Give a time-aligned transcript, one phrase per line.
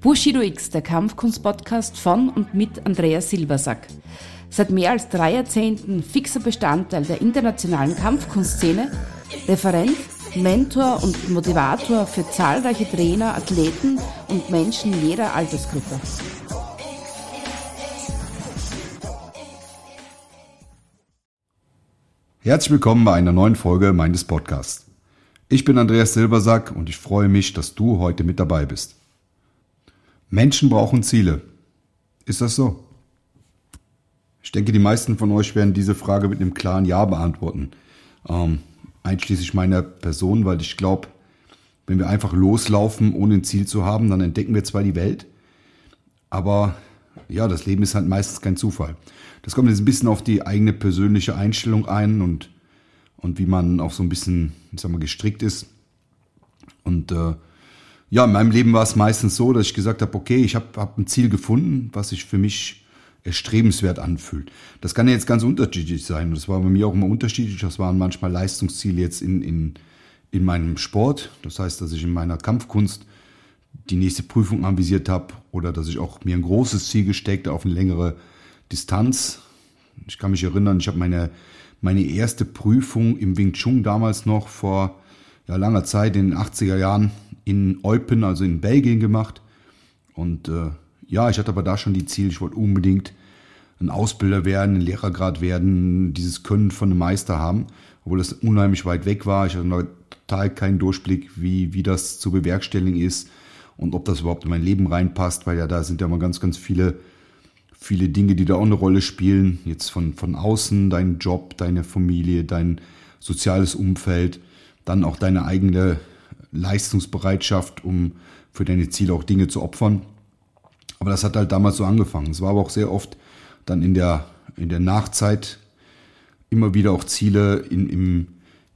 [0.00, 3.88] Bushido X, der Kampfkunst-Podcast von und mit Andreas Silbersack.
[4.50, 8.92] Seit mehr als drei Jahrzehnten fixer Bestandteil der internationalen Kampfkunstszene,
[9.48, 9.96] Referent,
[10.36, 13.98] Mentor und Motivator für zahlreiche Trainer, Athleten
[14.28, 15.98] und Menschen jeder Altersgruppe.
[22.40, 24.86] Herzlich willkommen bei einer neuen Folge meines Podcasts.
[25.48, 28.94] Ich bin Andreas Silbersack und ich freue mich, dass du heute mit dabei bist.
[30.28, 31.42] Menschen brauchen Ziele.
[32.24, 32.84] Ist das so?
[34.42, 37.70] Ich denke, die meisten von euch werden diese Frage mit einem klaren Ja beantworten.
[38.28, 38.60] Ähm,
[39.02, 41.08] einschließlich meiner Person, weil ich glaube,
[41.86, 45.26] wenn wir einfach loslaufen, ohne ein Ziel zu haben, dann entdecken wir zwar die Welt,
[46.30, 46.74] aber
[47.28, 48.96] ja, das Leben ist halt meistens kein Zufall.
[49.42, 52.50] Das kommt jetzt ein bisschen auf die eigene persönliche Einstellung ein und,
[53.16, 55.66] und wie man auch so ein bisschen, ich sag mal, gestrickt ist.
[56.82, 57.34] Und äh,
[58.08, 60.66] ja, in meinem Leben war es meistens so, dass ich gesagt habe, okay, ich habe
[60.76, 62.84] hab ein Ziel gefunden, was sich für mich
[63.24, 64.52] erstrebenswert anfühlt.
[64.80, 66.32] Das kann ja jetzt ganz unterschiedlich sein.
[66.32, 67.58] Das war bei mir auch immer unterschiedlich.
[67.60, 69.74] Das waren manchmal Leistungsziele jetzt in, in,
[70.30, 71.30] in meinem Sport.
[71.42, 73.04] Das heißt, dass ich in meiner Kampfkunst
[73.90, 77.64] die nächste Prüfung anvisiert habe oder dass ich auch mir ein großes Ziel gesteckt auf
[77.64, 78.16] eine längere
[78.70, 79.40] Distanz.
[80.06, 81.30] Ich kann mich erinnern, ich habe meine,
[81.80, 85.00] meine erste Prüfung im Wing Chun damals noch vor
[85.48, 87.10] ja, langer Zeit in den 80er Jahren
[87.46, 89.40] in Eupen, also in Belgien gemacht.
[90.14, 90.70] Und äh,
[91.06, 93.14] ja, ich hatte aber da schon die Ziele, ich wollte unbedingt
[93.80, 97.66] ein Ausbilder werden, ein Lehrergrad werden, dieses Können von einem Meister haben,
[98.04, 99.46] obwohl das unheimlich weit weg war.
[99.46, 103.30] Ich hatte total keinen Durchblick, wie, wie das zu bewerkstelligen ist
[103.76, 106.40] und ob das überhaupt in mein Leben reinpasst, weil ja da sind ja mal ganz,
[106.40, 106.98] ganz viele,
[107.78, 109.60] viele Dinge, die da auch eine Rolle spielen.
[109.64, 112.80] Jetzt von, von außen, dein Job, deine Familie, dein
[113.20, 114.40] soziales Umfeld,
[114.84, 115.98] dann auch deine eigene
[116.56, 118.12] Leistungsbereitschaft, um
[118.52, 120.02] für deine Ziele auch Dinge zu opfern.
[120.98, 122.30] Aber das hat halt damals so angefangen.
[122.30, 123.16] Es war aber auch sehr oft
[123.66, 124.26] dann in der,
[124.56, 125.58] in der Nachzeit
[126.50, 128.26] immer wieder auch Ziele in, im,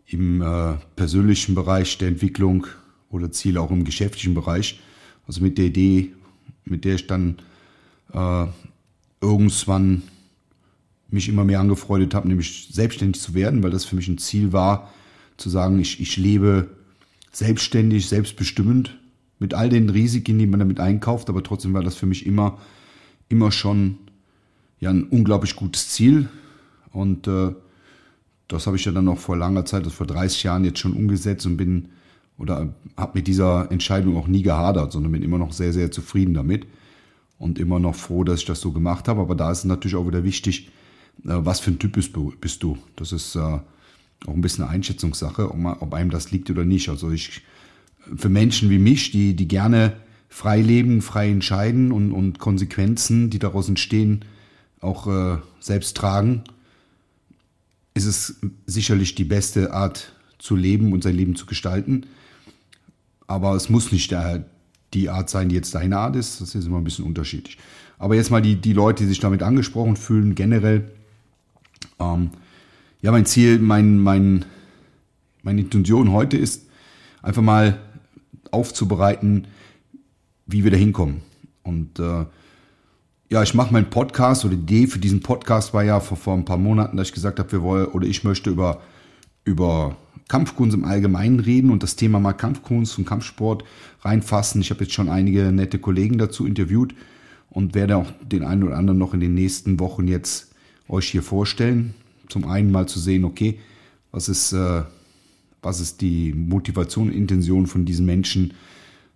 [0.07, 2.67] im äh, persönlichen Bereich der Entwicklung
[3.11, 4.81] oder Ziele auch im geschäftlichen Bereich.
[5.27, 6.13] Also mit der Idee,
[6.65, 7.37] mit der ich dann
[8.13, 8.47] äh,
[9.21, 10.03] irgendwann
[11.09, 14.53] mich immer mehr angefreundet habe, nämlich selbstständig zu werden, weil das für mich ein Ziel
[14.53, 14.93] war,
[15.37, 16.69] zu sagen, ich, ich lebe
[17.31, 18.97] selbstständig, selbstbestimmend,
[19.39, 22.59] mit all den Risiken, die man damit einkauft, aber trotzdem war das für mich immer,
[23.29, 23.97] immer schon
[24.81, 26.29] ja, ein unglaublich gutes Ziel.
[26.93, 27.55] Und äh,
[28.49, 30.93] das habe ich ja dann noch vor langer Zeit, also vor 30 Jahren jetzt schon
[30.93, 31.89] umgesetzt und bin
[32.37, 36.35] oder habe mit dieser Entscheidung auch nie gehadert, sondern bin immer noch sehr, sehr zufrieden
[36.35, 36.67] damit
[37.39, 39.21] und immer noch froh, dass ich das so gemacht habe.
[39.21, 40.69] Aber da ist es natürlich auch wieder wichtig,
[41.25, 42.13] äh, was für ein Typ bist.
[42.41, 42.79] Bist du.
[42.97, 43.59] Das ist äh,
[44.27, 46.89] auch ein bisschen eine Einschätzungssache, ob einem das liegt oder nicht.
[46.89, 47.43] Also ich,
[48.17, 49.95] für Menschen wie mich, die, die gerne
[50.29, 54.25] frei leben, frei entscheiden und, und Konsequenzen, die daraus entstehen,
[54.81, 56.45] auch äh, selbst tragen,
[57.95, 58.37] ist es
[58.67, 62.07] sicherlich die beste Art zu leben und sein Leben zu gestalten.
[63.27, 64.45] Aber es muss nicht der,
[64.95, 66.41] die Art sein, die jetzt deine Art ist.
[66.41, 67.59] Das ist immer ein bisschen unterschiedlich.
[67.99, 70.91] Aber jetzt mal die, die Leute, die sich damit angesprochen fühlen, generell.
[71.99, 72.31] Ähm,
[73.03, 74.45] ja, mein Ziel, mein, mein,
[75.43, 76.69] meine Intention heute ist,
[77.23, 77.79] einfach mal
[78.51, 79.47] aufzubereiten,
[80.47, 81.23] wie wir da hinkommen.
[81.63, 82.27] Und äh,
[83.31, 86.35] ja, ich mache meinen Podcast oder die Idee für diesen Podcast war ja vor, vor
[86.35, 88.83] ein paar Monaten, dass ich gesagt habe, wir wollen oder ich möchte über,
[89.45, 89.97] über
[90.29, 93.65] Kampfkunst im Allgemeinen reden und das Thema mal Kampfkunst und Kampfsport
[94.03, 94.61] reinfassen.
[94.61, 96.95] Ich habe jetzt schon einige nette Kollegen dazu interviewt
[97.51, 100.53] und werde auch den einen oder anderen noch in den nächsten Wochen jetzt
[100.89, 101.95] euch hier vorstellen
[102.31, 103.59] zum einen mal zu sehen, okay,
[104.13, 104.83] was ist, äh,
[105.63, 108.55] was ist die Motivation Intention von diesen Menschen,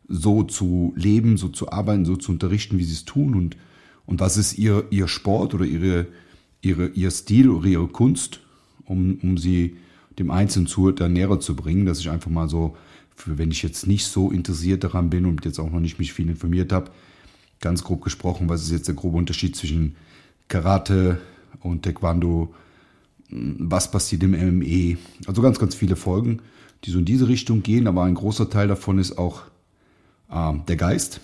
[0.09, 3.35] so zu leben, so zu arbeiten, so zu unterrichten, wie sie es tun?
[3.35, 3.57] Und,
[4.07, 6.07] und was ist ihr, ihr Sport oder ihre,
[6.61, 8.41] ihre, ihr Stil oder ihre Kunst,
[8.85, 9.77] um, um sie
[10.19, 12.77] dem einzelnen Zuhörer näher zu bringen, dass ich einfach mal so,
[13.17, 16.13] für wenn ich jetzt nicht so interessiert daran bin und jetzt auch noch nicht mich
[16.13, 16.91] viel informiert habe,
[17.61, 19.97] ganz grob gesprochen, was ist jetzt der grobe Unterschied zwischen
[20.49, 21.19] Karate
[21.61, 22.55] und Taekwondo,
[23.35, 24.97] was passiert im MME.
[25.27, 26.41] Also ganz, ganz viele Folgen,
[26.85, 29.43] die so in diese Richtung gehen, aber ein großer Teil davon ist auch
[30.31, 31.21] äh, der Geist,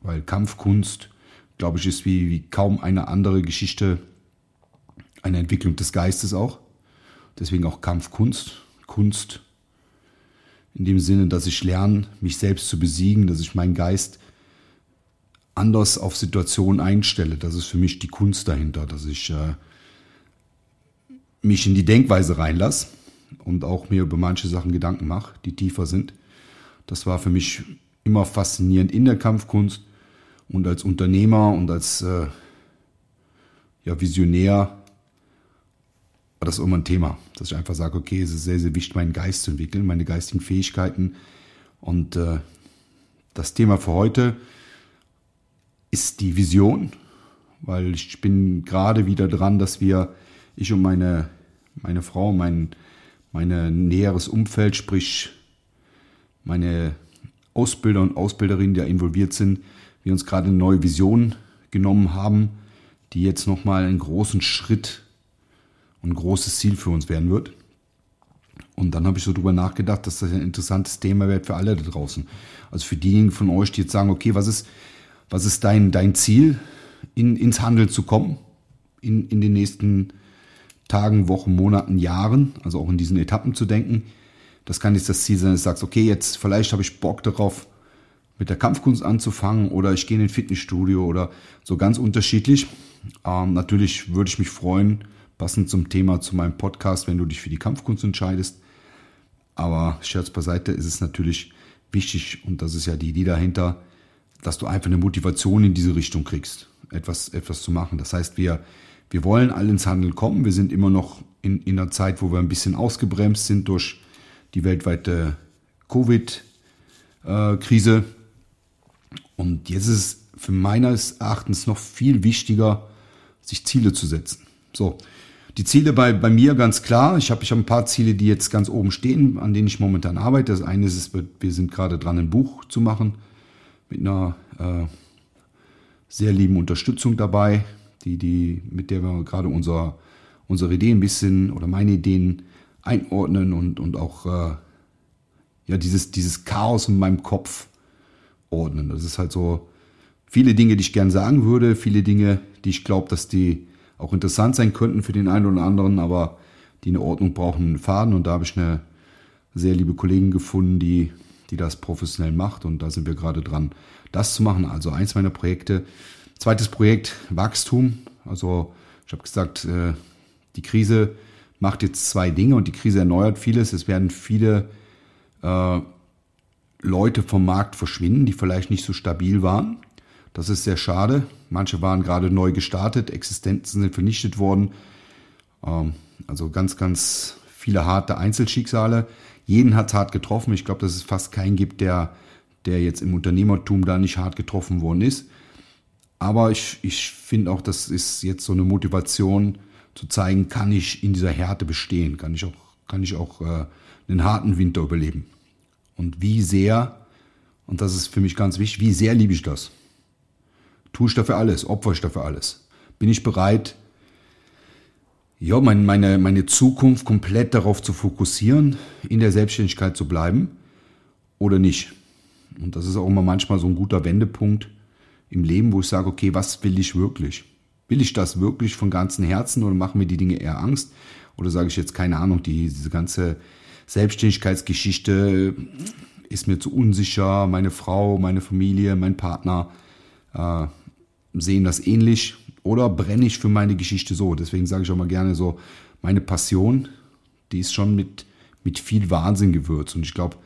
[0.00, 1.10] weil Kampfkunst,
[1.58, 3.98] glaube ich, ist wie, wie kaum eine andere Geschichte
[5.22, 6.58] eine Entwicklung des Geistes auch.
[7.38, 9.40] Deswegen auch Kampfkunst, Kunst
[10.74, 14.18] in dem Sinne, dass ich lerne, mich selbst zu besiegen, dass ich meinen Geist
[15.54, 17.36] anders auf Situationen einstelle.
[17.36, 19.54] Das ist für mich die Kunst dahinter, dass ich äh,
[21.42, 22.88] mich in die Denkweise reinlasse
[23.44, 26.14] und auch mir über manche Sachen Gedanken mache, die tiefer sind.
[26.86, 27.62] Das war für mich
[28.04, 29.82] immer faszinierend in der Kampfkunst
[30.48, 32.26] und als Unternehmer und als äh,
[33.84, 34.78] ja, Visionär
[36.38, 38.94] war das immer ein Thema, dass ich einfach sage, okay, es ist sehr, sehr wichtig,
[38.96, 41.14] meinen Geist zu entwickeln, meine geistigen Fähigkeiten.
[41.80, 42.40] Und äh,
[43.32, 44.36] das Thema für heute
[45.92, 46.90] ist die Vision,
[47.60, 50.14] weil ich bin gerade wieder dran, dass wir,
[50.62, 51.28] ich und meine,
[51.74, 52.70] meine Frau, mein,
[53.32, 55.30] meine näheres Umfeld, sprich
[56.44, 56.94] meine
[57.54, 59.60] Ausbilder und Ausbilderinnen, die da involviert sind,
[60.02, 61.34] wir uns gerade eine neue Vision
[61.70, 62.50] genommen haben,
[63.12, 65.02] die jetzt nochmal einen großen Schritt
[66.00, 67.52] und ein großes Ziel für uns werden wird.
[68.74, 71.76] Und dann habe ich so drüber nachgedacht, dass das ein interessantes Thema wird für alle
[71.76, 72.26] da draußen.
[72.70, 74.66] Also für diejenigen von euch, die jetzt sagen, okay, was ist,
[75.30, 76.58] was ist dein, dein Ziel,
[77.14, 78.38] in, ins Handeln zu kommen
[79.02, 80.08] in, in den nächsten
[80.92, 84.02] Tagen, Wochen, Monaten, Jahren, also auch in diesen Etappen zu denken.
[84.66, 87.22] Das kann jetzt das Ziel sein, dass du sagst, okay, jetzt vielleicht habe ich Bock
[87.22, 87.66] darauf,
[88.38, 91.30] mit der Kampfkunst anzufangen oder ich gehe in ein Fitnessstudio oder
[91.64, 92.66] so ganz unterschiedlich.
[93.24, 95.04] Ähm, natürlich würde ich mich freuen,
[95.38, 98.60] passend zum Thema zu meinem Podcast, wenn du dich für die Kampfkunst entscheidest.
[99.54, 101.52] Aber Scherz beiseite ist es natürlich
[101.90, 103.80] wichtig und das ist ja die Idee dahinter,
[104.42, 107.96] dass du einfach eine Motivation in diese Richtung kriegst, etwas, etwas zu machen.
[107.96, 108.60] Das heißt, wir,
[109.12, 110.46] wir wollen alle ins Handeln kommen.
[110.46, 114.00] Wir sind immer noch in, in einer Zeit, wo wir ein bisschen ausgebremst sind durch
[114.54, 115.36] die weltweite
[115.88, 118.04] Covid-Krise.
[119.36, 122.88] Und jetzt ist es für meines Erachtens noch viel wichtiger,
[123.42, 124.46] sich Ziele zu setzen.
[124.72, 124.96] So,
[125.58, 127.18] die Ziele bei, bei mir ganz klar.
[127.18, 129.78] Ich habe ich hab ein paar Ziele, die jetzt ganz oben stehen, an denen ich
[129.78, 130.52] momentan arbeite.
[130.52, 133.16] Das eine ist, wir sind gerade dran, ein Buch zu machen
[133.90, 134.86] mit einer äh,
[136.08, 137.66] sehr lieben Unterstützung dabei,
[138.04, 139.98] die, die, mit der wir gerade unser,
[140.48, 142.42] unsere Ideen ein bisschen oder meine Ideen
[142.82, 144.56] einordnen und, und auch äh,
[145.66, 147.68] ja, dieses, dieses Chaos in meinem Kopf
[148.50, 148.88] ordnen.
[148.88, 149.68] Das ist halt so
[150.26, 153.66] viele Dinge, die ich gern sagen würde, viele Dinge, die ich glaube, dass die
[153.98, 156.38] auch interessant sein könnten für den einen oder anderen, aber
[156.84, 158.14] die eine Ordnung brauchen, einen Faden.
[158.14, 158.80] Und da habe ich eine
[159.54, 161.12] sehr liebe Kollegin gefunden, die,
[161.50, 162.64] die das professionell macht.
[162.64, 163.70] Und da sind wir gerade dran,
[164.10, 164.64] das zu machen.
[164.64, 165.84] Also eins meiner Projekte.
[166.42, 167.98] Zweites Projekt, Wachstum.
[168.24, 168.74] Also
[169.06, 169.92] ich habe gesagt, äh,
[170.56, 171.14] die Krise
[171.60, 173.72] macht jetzt zwei Dinge und die Krise erneuert vieles.
[173.72, 174.68] Es werden viele
[175.44, 175.78] äh,
[176.80, 179.76] Leute vom Markt verschwinden, die vielleicht nicht so stabil waren.
[180.32, 181.28] Das ist sehr schade.
[181.48, 184.72] Manche waren gerade neu gestartet, Existenzen sind vernichtet worden.
[185.64, 185.94] Ähm,
[186.26, 189.06] also ganz, ganz viele harte Einzelschicksale.
[189.46, 190.52] Jeden hat es hart getroffen.
[190.54, 192.16] Ich glaube, dass es fast keinen gibt, der,
[192.66, 195.26] der jetzt im Unternehmertum da nicht hart getroffen worden ist.
[196.22, 199.58] Aber ich, ich finde auch, das ist jetzt so eine Motivation
[199.96, 202.52] zu zeigen, kann ich in dieser Härte bestehen, kann ich auch,
[202.86, 203.66] kann ich auch äh,
[204.06, 205.26] einen harten Winter überleben.
[205.96, 207.06] Und wie sehr,
[207.66, 209.72] und das ist für mich ganz wichtig, wie sehr liebe ich das?
[210.92, 211.68] Tue ich dafür alles?
[211.68, 212.68] Opfer ich dafür alles?
[213.00, 213.74] Bin ich bereit,
[215.40, 218.76] ja, mein, meine, meine Zukunft komplett darauf zu fokussieren,
[219.08, 220.52] in der Selbstständigkeit zu bleiben
[221.40, 221.94] oder nicht?
[222.60, 224.68] Und das ist auch immer manchmal so ein guter Wendepunkt
[225.32, 227.44] im Leben, wo ich sage, okay, was will ich wirklich?
[227.88, 230.92] Will ich das wirklich von ganzem Herzen oder machen mir die Dinge eher Angst?
[231.36, 233.36] Oder sage ich jetzt, keine Ahnung, die, diese ganze
[233.86, 235.54] Selbstständigkeitsgeschichte
[236.28, 239.70] ist mir zu unsicher, meine Frau, meine Familie, mein Partner
[240.34, 240.66] äh,
[241.32, 244.34] sehen das ähnlich oder brenne ich für meine Geschichte so.
[244.34, 245.58] Deswegen sage ich auch mal gerne so,
[246.02, 246.88] meine Passion,
[247.52, 248.26] die ist schon mit,
[248.64, 249.96] mit viel Wahnsinn gewürzt.
[249.96, 250.36] Und ich glaube,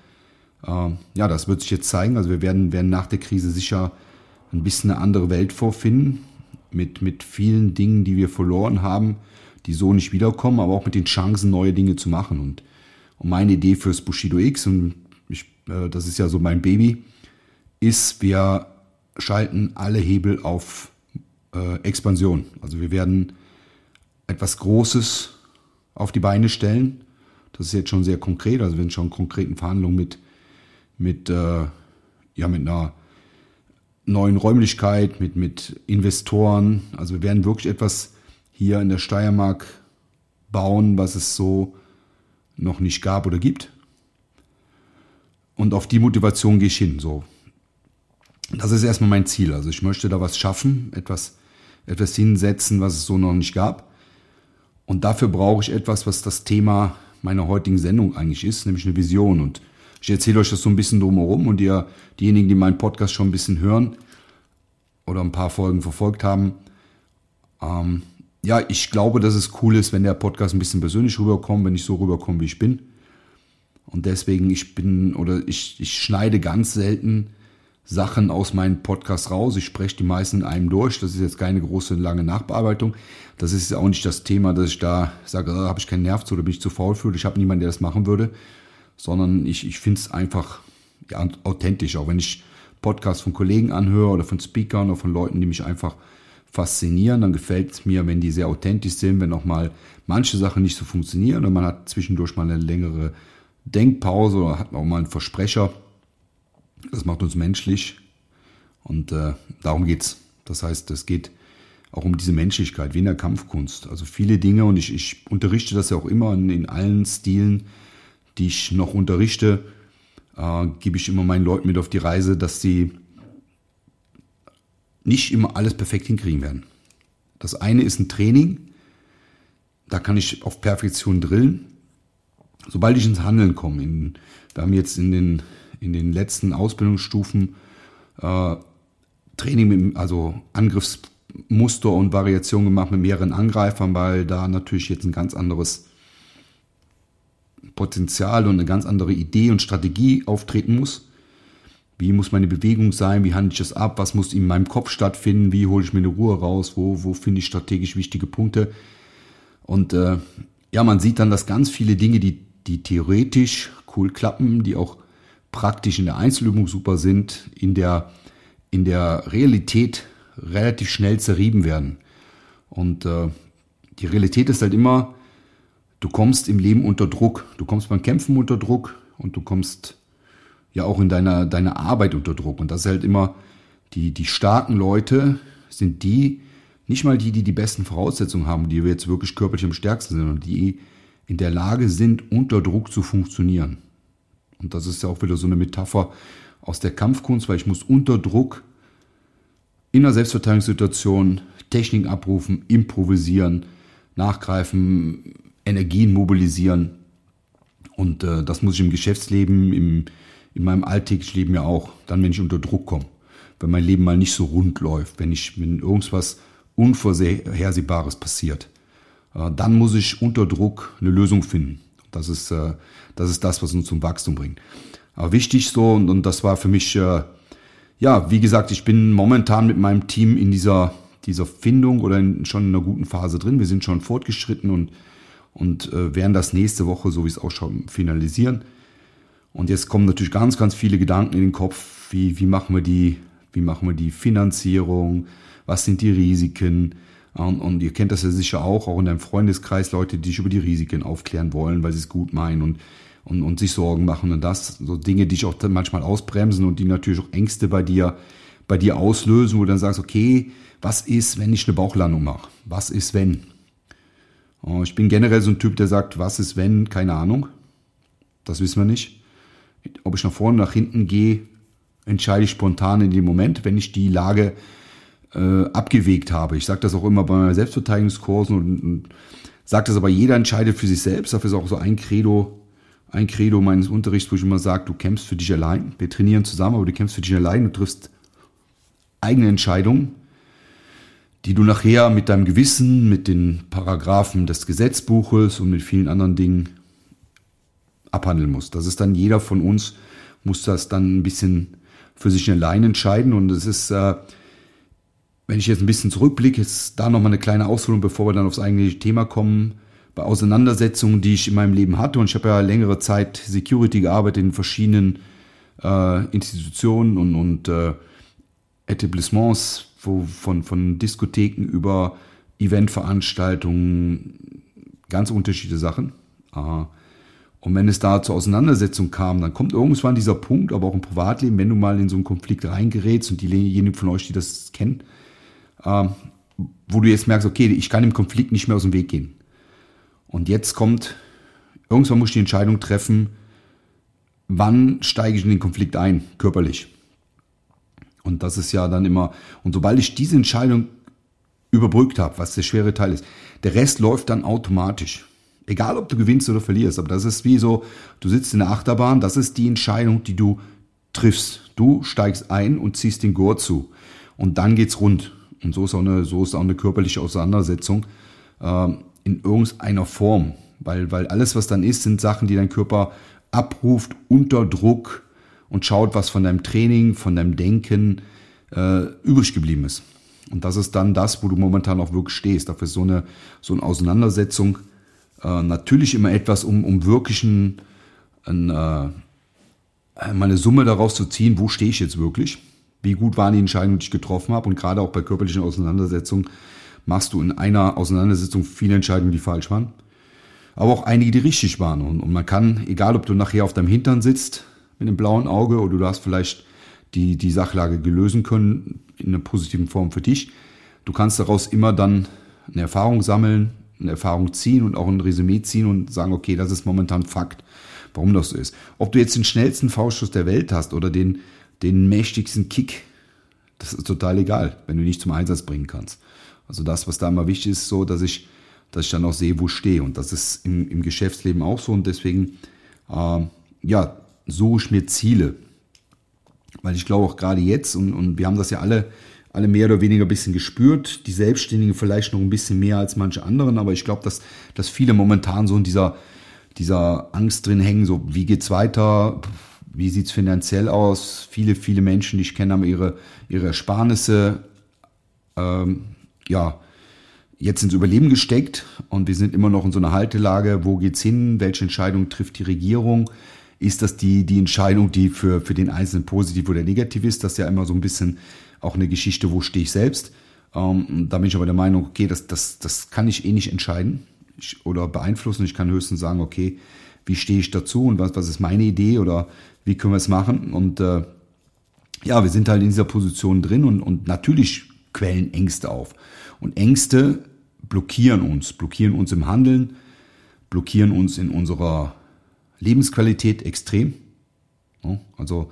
[0.63, 2.17] äh, ja, das wird sich jetzt zeigen.
[2.17, 3.93] Also wir werden, werden nach der Krise sicher
[4.53, 6.25] ein bisschen eine andere Welt vorfinden,
[6.71, 9.17] mit, mit vielen Dingen, die wir verloren haben,
[9.67, 12.39] die so nicht wiederkommen, aber auch mit den Chancen, neue Dinge zu machen.
[12.39, 12.63] Und,
[13.19, 14.95] und meine Idee fürs Bushido X, und
[15.29, 17.03] ich, äh, das ist ja so mein Baby,
[17.81, 18.67] ist, wir
[19.19, 20.93] schalten alle Hebel auf
[21.55, 22.45] äh, Expansion.
[22.61, 23.33] Also wir werden
[24.27, 25.31] etwas Großes
[25.95, 27.01] auf die Beine stellen.
[27.53, 30.19] Das ist jetzt schon sehr konkret, also wir sind schon in konkreten Verhandlungen mit,
[30.99, 31.65] mit, äh,
[32.35, 32.93] ja, mit einer
[34.07, 36.83] neuen Räumlichkeit, mit, mit Investoren.
[36.97, 38.13] Also wir werden wirklich etwas
[38.53, 39.67] hier in der Steiermark
[40.51, 41.75] bauen, was es so
[42.57, 43.71] noch nicht gab oder gibt.
[45.57, 46.99] Und auf die Motivation gehe ich hin.
[46.99, 47.25] So,
[48.53, 49.53] das ist erstmal mein Ziel.
[49.53, 51.37] Also ich möchte da was schaffen, etwas,
[51.87, 53.91] etwas hinsetzen, was es so noch nicht gab.
[54.87, 58.95] Und dafür brauche ich etwas, was das Thema meiner heutigen Sendung eigentlich ist, nämlich eine
[58.95, 59.41] Vision.
[59.41, 59.61] Und
[60.07, 61.89] ich erzähle euch das so ein bisschen drumherum und ihr,
[62.21, 63.97] diejenigen, die meinen Podcast schon ein bisschen hören
[65.05, 66.53] oder ein paar Folgen verfolgt haben,
[67.61, 68.03] ähm,
[68.45, 71.75] ja, ich glaube, dass es cool ist, wenn der Podcast ein bisschen persönlich rüberkommt, wenn
[71.75, 72.83] ich so rüberkomme, wie ich bin.
[73.85, 77.31] Und deswegen, ich bin oder ich, ich schneide ganz selten
[77.85, 79.57] Sachen aus meinem Podcast raus.
[79.57, 81.01] Ich spreche die meisten in einem durch.
[81.01, 82.95] Das ist jetzt keine große, lange Nachbearbeitung.
[83.39, 86.23] Das ist auch nicht das Thema, dass ich da sage, oh, habe ich keinen Nerv
[86.23, 87.13] zu oder bin ich zu faul für.
[87.13, 88.31] Ich habe niemanden, der das machen würde.
[88.97, 90.61] Sondern ich, ich finde es einfach
[91.11, 91.97] ja, authentisch.
[91.97, 92.43] Auch wenn ich
[92.83, 95.95] Podcasts von Kollegen anhöre oder von Speakern oder von Leuten, die mich einfach
[96.51, 99.71] faszinieren, dann gefällt es mir, wenn die sehr authentisch sind, wenn auch mal
[100.07, 103.13] manche Sachen nicht so funktionieren und man hat zwischendurch mal eine längere
[103.65, 105.71] Denkpause oder hat auch mal einen Versprecher
[106.91, 107.99] das macht uns menschlich
[108.85, 110.19] und äh, darum geht's.
[110.45, 111.31] Das heißt, es geht
[111.91, 113.89] auch um diese Menschlichkeit, wie in der Kampfkunst.
[113.89, 117.65] Also viele Dinge und ich, ich unterrichte das ja auch immer in, in allen Stilen,
[118.39, 119.65] die ich noch unterrichte,
[120.37, 122.93] äh, gebe ich immer meinen Leuten mit auf die Reise, dass sie
[125.05, 126.65] nicht immer alles perfekt hinkriegen werden.
[127.39, 128.73] Das eine ist ein Training,
[129.89, 131.67] da kann ich auf Perfektion drillen.
[132.69, 134.15] Sobald ich ins Handeln komme, in,
[134.55, 135.43] wir haben jetzt in den
[135.81, 137.55] in den letzten Ausbildungsstufen
[138.21, 138.57] äh,
[139.37, 145.13] Training, mit, also Angriffsmuster und Variation gemacht mit mehreren Angreifern, weil da natürlich jetzt ein
[145.13, 145.86] ganz anderes
[147.77, 151.09] Potenzial und eine ganz andere Idee und Strategie auftreten muss.
[151.99, 153.25] Wie muss meine Bewegung sein?
[153.25, 153.99] Wie handle ich das ab?
[153.99, 155.53] Was muss in meinem Kopf stattfinden?
[155.53, 156.73] Wie hole ich mir eine Ruhe raus?
[156.77, 158.73] Wo, wo finde ich strategisch wichtige Punkte?
[159.63, 160.17] Und äh,
[160.73, 164.97] ja, man sieht dann, dass ganz viele Dinge, die, die theoretisch cool klappen, die auch
[165.53, 168.11] praktisch in der Einzelübung super sind, in der,
[168.71, 170.05] in der Realität
[170.37, 171.97] relativ schnell zerrieben werden.
[172.69, 173.29] Und äh,
[173.99, 175.15] die Realität ist halt immer,
[176.07, 177.47] du kommst im Leben unter Druck.
[177.57, 179.97] Du kommst beim Kämpfen unter Druck und du kommst
[180.73, 182.61] ja auch in deiner, deiner Arbeit unter Druck.
[182.61, 183.35] Und das ist halt immer,
[183.93, 186.43] die, die starken Leute sind die,
[186.87, 190.27] nicht mal die, die die besten Voraussetzungen haben, die jetzt wirklich körperlich am stärksten sind,
[190.27, 190.79] sondern die
[191.27, 193.79] in der Lage sind, unter Druck zu funktionieren.
[194.59, 196.13] Und das ist ja auch wieder so eine Metapher
[196.61, 198.63] aus der Kampfkunst, weil ich muss unter Druck
[199.91, 203.67] in einer Selbstverteidigungssituation Techniken abrufen, improvisieren,
[204.15, 205.35] nachgreifen,
[205.67, 206.91] Energien mobilisieren.
[207.97, 210.05] Und äh, das muss ich im Geschäftsleben, im,
[210.55, 213.05] in meinem alltäglichen Leben ja auch, dann wenn ich unter Druck komme.
[213.59, 216.39] Wenn mein Leben mal nicht so rund läuft, wenn ich, wenn irgendwas
[216.77, 218.69] Unvorhersehbares passiert,
[219.35, 221.81] äh, dann muss ich unter Druck eine Lösung finden.
[222.11, 222.75] Das ist, äh,
[223.17, 224.61] das ist das, was uns zum Wachstum bringt.
[225.15, 227.23] Aber wichtig so, und, und das war für mich, äh,
[227.99, 230.93] ja, wie gesagt, ich bin momentan mit meinem Team in dieser,
[231.25, 233.59] dieser Findung oder in, schon in einer guten Phase drin.
[233.59, 234.91] Wir sind schon fortgeschritten und,
[235.57, 238.63] und äh, werden das nächste Woche, so wie es ausschaut, finalisieren.
[239.55, 242.11] Und jetzt kommen natürlich ganz, ganz viele Gedanken in den Kopf.
[242.11, 243.17] Wie, wie machen wir die,
[243.55, 245.27] wie machen wir die Finanzierung?
[245.65, 246.95] Was sind die Risiken?
[247.33, 250.39] Und, und ihr kennt das ja sicher auch, auch in deinem Freundeskreis, Leute, die sich
[250.39, 252.79] über die Risiken aufklären wollen, weil sie es gut meinen und,
[253.25, 256.79] und, und sich Sorgen machen und das, so Dinge, die dich auch manchmal ausbremsen und
[256.79, 258.19] die natürlich auch Ängste bei dir,
[258.69, 260.51] bei dir auslösen, wo du dann sagst, okay,
[260.83, 262.49] was ist, wenn ich eine Bauchlandung mache?
[262.67, 263.56] Was ist, wenn?
[264.67, 266.91] Oh, ich bin generell so ein Typ, der sagt, was ist, wenn?
[266.91, 267.47] Keine Ahnung.
[268.45, 269.23] Das wissen wir nicht.
[270.03, 271.43] Ob ich nach vorne, nach hinten gehe,
[272.05, 274.55] entscheide ich spontan in dem Moment, wenn ich die Lage
[275.35, 276.57] äh, abgewegt habe.
[276.57, 279.09] Ich sage das auch immer bei meinen Selbstverteidigungskursen und, und
[279.65, 281.33] sage das aber, jeder entscheidet für sich selbst.
[281.33, 282.61] Dafür ist auch so ein Credo,
[283.11, 285.95] ein Credo meines Unterrichts, wo ich immer sage, du kämpfst für dich allein.
[285.99, 288.11] Wir trainieren zusammen, aber du kämpfst für dich allein und triffst
[289.21, 290.17] eigene Entscheidungen,
[291.47, 296.37] die du nachher mit deinem Gewissen, mit den Paragraphen des Gesetzbuches und mit vielen anderen
[296.37, 296.69] Dingen
[298.11, 298.75] abhandeln musst.
[298.75, 299.95] Das ist dann jeder von uns,
[300.45, 301.79] muss das dann ein bisschen
[302.15, 304.15] für sich allein entscheiden und es ist äh,
[305.47, 308.47] wenn ich jetzt ein bisschen zurückblicke, ist da nochmal eine kleine Ausholung, bevor wir dann
[308.47, 309.75] aufs eigentliche Thema kommen.
[310.15, 314.01] Bei Auseinandersetzungen, die ich in meinem Leben hatte, und ich habe ja längere Zeit Security
[314.01, 315.21] gearbeitet in verschiedenen
[315.83, 317.93] äh, Institutionen und, und äh,
[318.87, 322.17] Etablissements, wo, von, von Diskotheken über
[322.59, 324.63] Eventveranstaltungen,
[325.09, 326.13] ganz unterschiedliche Sachen.
[326.55, 326.85] Äh,
[327.61, 331.01] und wenn es da zur Auseinandersetzung kam, dann kommt irgendwann dieser Punkt, aber auch im
[331.01, 334.71] Privatleben, wenn du mal in so einen Konflikt reingerätst und diejenigen von euch, die das
[334.73, 335.03] kennen,
[335.85, 336.11] ähm,
[336.89, 339.35] wo du jetzt merkst, okay, ich kann dem Konflikt nicht mehr aus dem Weg gehen.
[340.29, 341.17] Und jetzt kommt,
[341.91, 343.31] irgendwann muss ich die Entscheidung treffen,
[344.49, 346.96] wann steige ich in den Konflikt ein, körperlich.
[348.27, 350.89] Und das ist ja dann immer, und sobald ich diese Entscheidung
[351.71, 353.25] überbrückt habe, was der schwere Teil ist,
[353.63, 355.27] der Rest läuft dann automatisch.
[355.67, 357.85] Egal, ob du gewinnst oder verlierst, aber das ist wie so,
[358.21, 360.61] du sitzt in der Achterbahn, das ist die Entscheidung, die du
[361.13, 361.71] triffst.
[361.77, 363.91] Du steigst ein und ziehst den Gurt zu.
[364.37, 365.33] Und dann geht's rund.
[365.63, 368.07] Und so ist auch eine, so ist auch eine körperliche Auseinandersetzung
[368.61, 368.89] äh,
[369.25, 370.55] in irgendeiner Form.
[370.81, 373.13] Weil, weil alles, was dann ist, sind Sachen, die dein Körper
[373.51, 375.26] abruft unter Druck
[375.69, 378.23] und schaut, was von deinem Training, von deinem Denken
[378.73, 380.03] äh, übrig geblieben ist.
[380.51, 382.69] Und das ist dann das, wo du momentan auch wirklich stehst.
[382.69, 383.25] Dafür ist so eine,
[383.61, 384.79] so eine Auseinandersetzung
[385.43, 387.83] äh, natürlich immer etwas, um, um wirklich ein,
[388.45, 392.59] ein, äh, meine Summe daraus zu ziehen, wo stehe ich jetzt wirklich,
[393.03, 394.69] wie gut waren die Entscheidungen, die ich getroffen habe.
[394.69, 396.49] Und gerade auch bei körperlichen Auseinandersetzungen
[397.07, 399.93] machst du in einer Auseinandersetzung viele Entscheidungen, die falsch waren.
[400.75, 402.03] Aber auch einige, die richtig waren.
[402.03, 404.65] Und, und man kann, egal ob du nachher auf deinem Hintern sitzt
[404.99, 406.65] mit einem blauen Auge oder du hast vielleicht
[407.15, 410.51] die, die Sachlage gelösen können in einer positiven Form für dich.
[411.05, 412.27] Du kannst daraus immer dann
[412.71, 416.71] eine Erfahrung sammeln, eine Erfahrung ziehen und auch ein Resümee ziehen und sagen, okay, das
[416.71, 417.65] ist momentan Fakt,
[418.15, 418.75] warum das so ist.
[418.99, 421.41] Ob du jetzt den schnellsten Faustschuss der Welt hast oder den,
[421.83, 423.05] den mächtigsten Kick,
[423.79, 426.21] das ist total egal, wenn du nicht zum Einsatz bringen kannst.
[426.69, 428.49] Also das, was da immer wichtig ist, so, dass ich,
[428.91, 430.03] dass ich dann auch sehe, wo stehe.
[430.03, 431.93] Und das ist im, im Geschäftsleben auch so.
[431.93, 432.59] Und deswegen,
[433.09, 433.47] äh,
[433.83, 435.55] ja, suche ich mir Ziele.
[436.83, 439.11] Weil ich glaube auch gerade jetzt, und, und wir haben das ja alle,
[439.53, 443.17] alle mehr oder weniger ein bisschen gespürt, die Selbstständigen vielleicht noch ein bisschen mehr als
[443.17, 444.43] manche anderen, aber ich glaube, dass,
[444.75, 446.17] dass viele momentan so in dieser,
[446.79, 449.41] dieser Angst drin hängen, so wie geht's weiter,
[449.93, 451.49] wie sieht's finanziell aus?
[451.51, 453.17] Viele, viele Menschen, die ich kenne, haben ihre,
[453.49, 454.65] ihre Ersparnisse
[455.57, 456.05] ähm,
[456.49, 456.79] ja,
[457.59, 461.23] jetzt ins Überleben gesteckt und wir sind immer noch in so einer Haltelage, wo geht's
[461.23, 463.31] hin, welche Entscheidung trifft die Regierung?
[463.79, 467.45] Ist das die, die Entscheidung, die für, für den Einzelnen positiv oder negativ ist.
[467.45, 468.39] Das ist ja immer so ein bisschen
[468.81, 470.33] auch eine Geschichte, wo stehe ich selbst.
[470.75, 473.71] Ähm, da bin ich aber der Meinung, okay, das, das, das kann ich eh nicht
[473.71, 474.25] entscheiden
[474.59, 475.65] ich, oder beeinflussen.
[475.65, 476.79] Ich kann höchstens sagen, okay,
[477.27, 479.49] wie stehe ich dazu und was, was ist meine Idee oder
[479.85, 480.73] wie können wir es machen?
[480.73, 481.25] Und äh,
[482.25, 486.15] ja, wir sind halt in dieser Position drin und, und natürlich quellen Ängste auf.
[486.61, 487.45] Und Ängste
[487.89, 489.97] blockieren uns, blockieren uns im Handeln,
[490.71, 492.15] blockieren uns in unserer
[492.81, 494.15] Lebensqualität extrem.
[495.37, 495.71] Also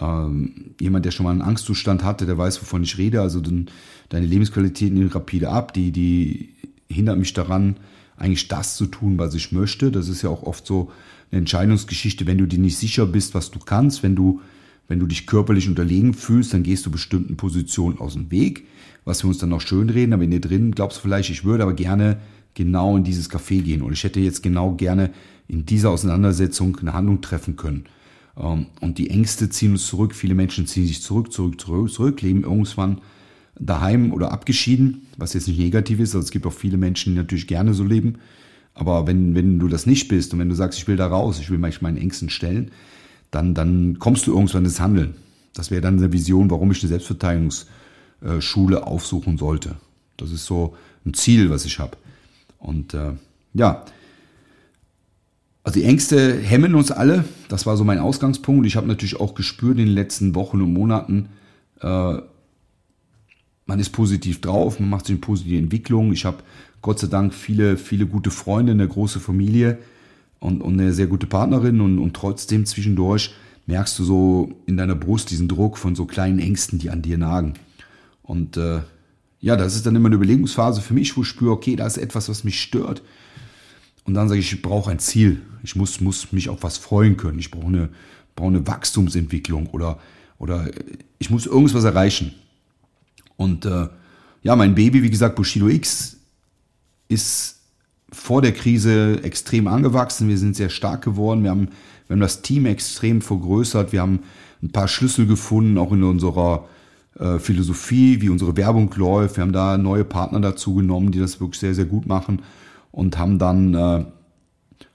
[0.00, 3.20] ähm, jemand, der schon mal einen Angstzustand hatte, der weiß, wovon ich rede.
[3.20, 3.42] Also
[4.08, 6.54] deine Lebensqualität nimmt rapide ab, die, die
[6.88, 7.76] hindert mich daran,
[8.16, 9.90] eigentlich das zu tun, was ich möchte.
[9.90, 10.90] Das ist ja auch oft so
[11.30, 14.40] eine Entscheidungsgeschichte, wenn du dir nicht sicher bist, was du kannst, wenn du,
[14.88, 18.66] wenn du dich körperlich unterlegen fühlst, dann gehst du bestimmten Positionen aus dem Weg,
[19.04, 21.44] was wir uns dann noch schön reden, aber in dir drin glaubst du vielleicht, ich
[21.44, 22.18] würde aber gerne
[22.54, 25.10] genau in dieses Café gehen und ich hätte jetzt genau gerne
[25.48, 27.84] in dieser Auseinandersetzung eine Handlung treffen können.
[28.36, 30.14] Ähm, und die Ängste ziehen uns zurück.
[30.14, 33.00] Viele Menschen ziehen sich zurück, zurück, zurück, zurück, leben irgendwann
[33.58, 36.14] daheim oder abgeschieden, was jetzt nicht negativ ist.
[36.14, 38.16] Also es gibt auch viele Menschen, die natürlich gerne so leben.
[38.74, 41.40] Aber wenn, wenn du das nicht bist und wenn du sagst, ich will da raus,
[41.40, 42.70] ich will meinen Ängsten stellen,
[43.30, 45.14] dann, dann kommst du irgendwann ins Handeln.
[45.54, 49.76] Das wäre dann eine Vision, warum ich eine Selbstverteidigungsschule aufsuchen sollte.
[50.16, 51.96] Das ist so ein Ziel, was ich habe.
[52.60, 53.14] Und äh,
[53.54, 53.84] ja,
[55.64, 57.24] also die Ängste hemmen uns alle.
[57.48, 58.66] Das war so mein Ausgangspunkt.
[58.66, 61.28] Ich habe natürlich auch gespürt in den letzten Wochen und Monaten,
[61.80, 62.18] äh,
[63.66, 66.12] man ist positiv drauf, man macht sich eine positive Entwicklung.
[66.12, 66.38] Ich habe
[66.82, 69.78] Gott sei Dank viele, viele gute Freunde, eine große Familie
[70.40, 73.32] und, und eine sehr gute Partnerin und, und trotzdem zwischendurch
[73.66, 77.16] merkst du so in deiner Brust diesen Druck von so kleinen Ängsten, die an dir
[77.16, 77.54] nagen.
[78.24, 78.80] Und äh,
[79.40, 81.96] ja, das ist dann immer eine Überlegungsphase für mich, wo ich spüre, okay, da ist
[81.96, 83.02] etwas, was mich stört.
[84.04, 85.40] Und dann sage ich, ich brauche ein Ziel.
[85.62, 87.38] Ich muss, muss mich auf was freuen können.
[87.38, 87.88] Ich brauche eine,
[88.36, 89.98] brauche eine Wachstumsentwicklung oder,
[90.38, 90.70] oder
[91.18, 92.34] ich muss irgendwas erreichen.
[93.36, 93.88] Und äh,
[94.42, 96.16] ja, mein Baby, wie gesagt, Bushido X,
[97.08, 97.60] ist
[98.12, 100.28] vor der Krise extrem angewachsen.
[100.28, 101.42] Wir sind sehr stark geworden.
[101.42, 101.68] Wir haben,
[102.06, 103.92] wir haben das Team extrem vergrößert.
[103.92, 104.20] Wir haben
[104.62, 106.68] ein paar Schlüssel gefunden, auch in unserer
[107.38, 109.36] Philosophie, wie unsere Werbung läuft.
[109.36, 112.42] Wir haben da neue Partner dazu genommen, die das wirklich sehr, sehr gut machen
[112.92, 114.04] und haben dann, äh,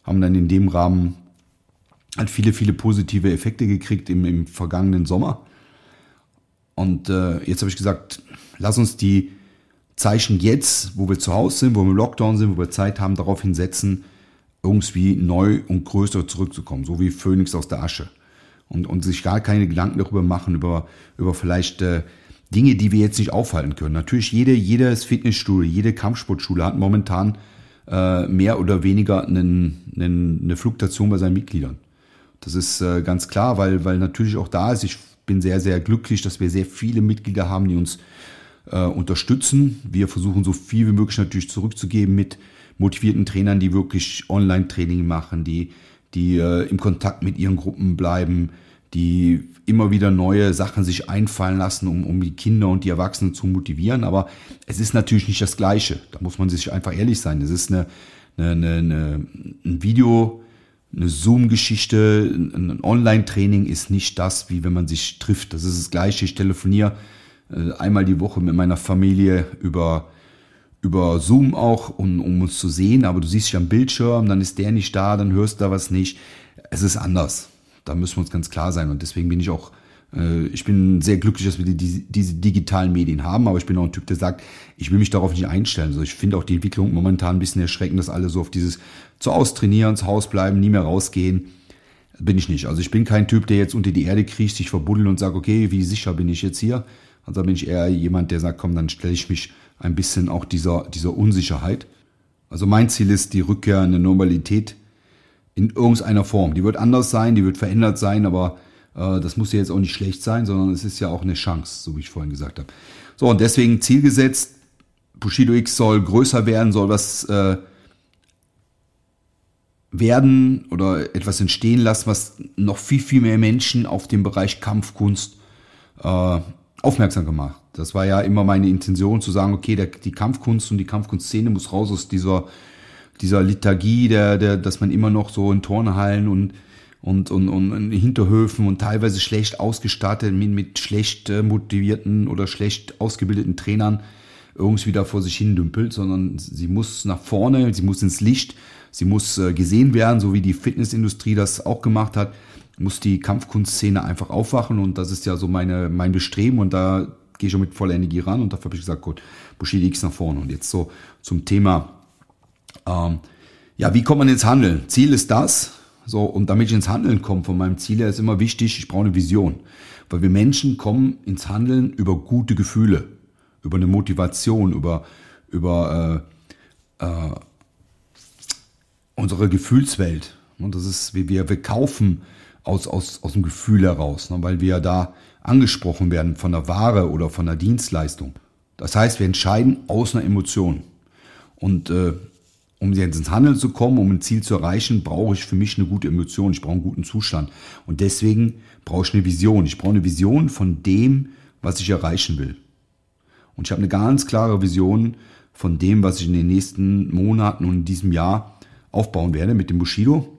[0.03, 1.15] haben dann in dem Rahmen
[2.17, 5.41] halt viele, viele positive Effekte gekriegt im, im vergangenen Sommer.
[6.75, 8.21] Und äh, jetzt habe ich gesagt,
[8.57, 9.31] lass uns die
[9.95, 12.99] Zeichen jetzt, wo wir zu Hause sind, wo wir im Lockdown sind, wo wir Zeit
[12.99, 14.03] haben, darauf hinsetzen,
[14.61, 18.09] irgendwie neu und größer zurückzukommen, so wie Phönix aus der Asche.
[18.67, 22.01] Und, und sich gar keine Gedanken darüber machen, über, über vielleicht äh,
[22.53, 23.93] Dinge, die wir jetzt nicht aufhalten können.
[23.93, 27.37] Natürlich jede, jedes Fitnessstudio, jede Kampfsportschule hat momentan
[27.87, 31.77] äh, mehr oder weniger einen, einen, eine Fluktuation bei seinen Mitgliedern.
[32.41, 35.79] Das ist äh, ganz klar, weil, weil natürlich auch da ist, ich bin sehr, sehr
[35.79, 37.99] glücklich, dass wir sehr viele Mitglieder haben, die uns
[38.71, 39.81] äh, unterstützen.
[39.89, 42.37] Wir versuchen so viel wie möglich natürlich zurückzugeben mit
[42.77, 45.71] motivierten Trainern, die wirklich Online-Training machen, die,
[46.15, 48.49] die äh, im Kontakt mit ihren Gruppen bleiben,
[48.93, 53.33] die immer wieder neue Sachen sich einfallen lassen, um, um die Kinder und die Erwachsenen
[53.33, 54.03] zu motivieren.
[54.03, 54.27] Aber
[54.65, 55.99] es ist natürlich nicht das Gleiche.
[56.11, 57.41] Da muss man sich einfach ehrlich sein.
[57.41, 57.87] Es ist eine,
[58.37, 59.27] eine, eine,
[59.65, 60.41] ein Video,
[60.95, 65.53] eine Zoom-Geschichte, ein Online-Training ist nicht das, wie wenn man sich trifft.
[65.53, 66.25] Das ist das Gleiche.
[66.25, 66.93] Ich telefoniere
[67.51, 70.07] äh, einmal die Woche mit meiner Familie über,
[70.85, 73.05] über Zoom auch, um, um uns zu sehen.
[73.05, 75.71] Aber du siehst dich am Bildschirm, dann ist der nicht da, dann hörst du da
[75.71, 76.17] was nicht.
[76.69, 77.49] Es ist anders.
[77.83, 78.89] Da müssen wir uns ganz klar sein.
[78.89, 79.71] Und deswegen bin ich auch
[80.15, 83.77] äh, ich bin sehr glücklich, dass wir die, diese digitalen Medien haben, aber ich bin
[83.77, 84.43] auch ein Typ, der sagt,
[84.77, 85.89] ich will mich darauf nicht einstellen.
[85.89, 88.79] Also ich finde auch die Entwicklung momentan ein bisschen erschreckend, dass alle so auf dieses
[89.19, 91.47] zu austrainieren, zu Hause bleiben, nie mehr rausgehen.
[92.19, 92.67] Bin ich nicht.
[92.67, 95.35] Also ich bin kein Typ, der jetzt unter die Erde kriecht, sich verbuddelt und sagt,
[95.35, 96.85] okay, wie sicher bin ich jetzt hier?
[97.25, 100.45] Also bin ich eher jemand, der sagt, komm, dann stelle ich mich ein bisschen auch
[100.45, 101.87] dieser, dieser Unsicherheit.
[102.49, 104.75] Also mein Ziel ist die Rückkehr in eine Normalität
[105.55, 106.53] in irgendeiner Form.
[106.53, 108.57] Die wird anders sein, die wird verändert sein, aber
[108.95, 111.33] äh, das muss ja jetzt auch nicht schlecht sein, sondern es ist ja auch eine
[111.33, 112.67] Chance, so wie ich vorhin gesagt habe.
[113.15, 114.55] So, und deswegen Ziel gesetzt,
[115.19, 117.57] Bushido X soll größer werden, soll was äh,
[119.91, 125.37] werden oder etwas entstehen lassen, was noch viel, viel mehr Menschen auf den Bereich Kampfkunst
[126.03, 126.39] äh,
[126.81, 127.61] aufmerksam gemacht.
[127.75, 131.49] Das war ja immer meine Intention zu sagen, okay, der, die Kampfkunst und die Kampfkunstszene
[131.49, 132.45] muss raus aus dieser,
[133.21, 136.53] dieser Lethargie, der, der, dass man immer noch so in Turnhallen und
[137.05, 142.47] und, und, und in Hinterhöfen und teilweise schlecht ausgestattet mit, mit schlecht äh, motivierten oder
[142.47, 143.99] schlecht ausgebildeten Trainern
[144.55, 148.55] irgendwie da vor sich hin dümpelt, sondern sie muss nach vorne, sie muss ins Licht,
[148.89, 152.33] sie muss äh, gesehen werden, so wie die Fitnessindustrie das auch gemacht hat,
[152.79, 157.07] muss die Kampfkunstszene einfach aufwachen und das ist ja so meine, mein Bestreben und da
[157.37, 159.21] gehe schon mit voller Energie ran und dafür habe ich gesagt, gut,
[159.59, 161.93] Bushido X nach vorne und jetzt so zum Thema,
[162.85, 163.19] ähm,
[163.77, 164.87] ja, wie kommt man ins Handeln?
[164.87, 165.73] Ziel ist das,
[166.05, 168.87] so, und damit ich ins Handeln komme von meinem Ziel her, ist immer wichtig, ich
[168.87, 169.55] brauche eine Vision.
[170.09, 173.09] Weil wir Menschen kommen ins Handeln über gute Gefühle,
[173.63, 175.03] über eine Motivation, über,
[175.49, 176.23] über
[176.99, 177.31] äh, äh,
[179.15, 180.37] unsere Gefühlswelt.
[180.59, 182.21] Und das ist, wie wir, wir kaufen
[182.63, 185.13] aus, aus, aus dem Gefühl heraus, ne, weil wir da
[185.45, 188.33] angesprochen werden von der Ware oder von der Dienstleistung.
[188.77, 190.81] Das heißt, wir entscheiden aus einer Emotion.
[191.55, 192.13] Und äh,
[192.79, 195.77] um jetzt ins Handeln zu kommen, um ein Ziel zu erreichen, brauche ich für mich
[195.77, 197.51] eine gute Emotion, ich brauche einen guten Zustand.
[197.85, 199.65] Und deswegen brauche ich eine Vision.
[199.65, 201.29] Ich brauche eine Vision von dem,
[201.61, 202.57] was ich erreichen will.
[203.55, 205.15] Und ich habe eine ganz klare Vision
[205.53, 208.59] von dem, was ich in den nächsten Monaten und in diesem Jahr
[208.91, 210.37] aufbauen werde mit dem Bushido.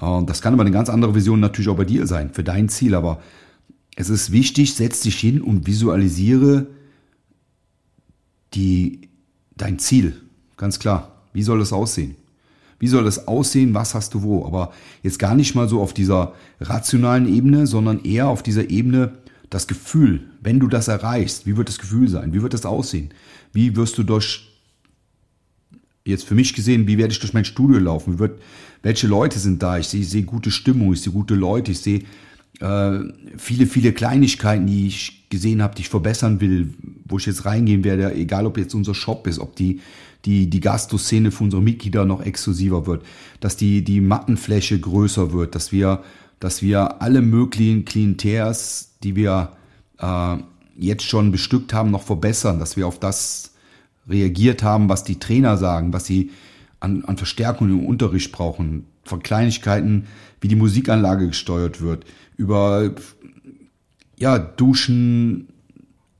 [0.00, 2.68] Äh, das kann aber eine ganz andere Vision natürlich auch bei dir sein, für dein
[2.68, 2.94] Ziel.
[2.94, 3.20] Aber
[4.00, 6.68] es ist wichtig, setz dich hin und visualisiere
[8.54, 9.08] die,
[9.56, 10.14] dein Ziel.
[10.56, 11.24] Ganz klar.
[11.32, 12.14] Wie soll das aussehen?
[12.78, 13.74] Wie soll das aussehen?
[13.74, 14.46] Was hast du wo?
[14.46, 19.18] Aber jetzt gar nicht mal so auf dieser rationalen Ebene, sondern eher auf dieser Ebene
[19.50, 20.30] das Gefühl.
[20.40, 22.32] Wenn du das erreichst, wie wird das Gefühl sein?
[22.32, 23.10] Wie wird das aussehen?
[23.52, 24.48] Wie wirst du durch,
[26.04, 28.14] jetzt für mich gesehen, wie werde ich durch mein Studio laufen?
[28.14, 28.40] Wie wird,
[28.84, 29.76] welche Leute sind da?
[29.76, 32.04] Ich sehe, ich sehe gute Stimmung, ich sehe gute Leute, ich sehe
[32.58, 37.84] viele, viele Kleinigkeiten, die ich gesehen habe, die ich verbessern will, wo ich jetzt reingehen
[37.84, 39.80] werde, egal ob jetzt unser Shop ist, ob die
[40.24, 43.04] die, die Gastoszene für unsere Mitglieder noch exklusiver wird,
[43.40, 46.02] dass die, die Mattenfläche größer wird, dass wir,
[46.40, 49.52] dass wir alle möglichen Klienters, die wir
[49.98, 50.36] äh,
[50.76, 53.52] jetzt schon bestückt haben, noch verbessern, dass wir auf das
[54.08, 56.30] reagiert haben, was die Trainer sagen, was sie
[56.80, 60.06] an, an Verstärkung im Unterricht brauchen, von Kleinigkeiten,
[60.40, 62.04] wie die Musikanlage gesteuert wird,
[62.38, 62.92] über
[64.16, 65.48] ja, Duschen,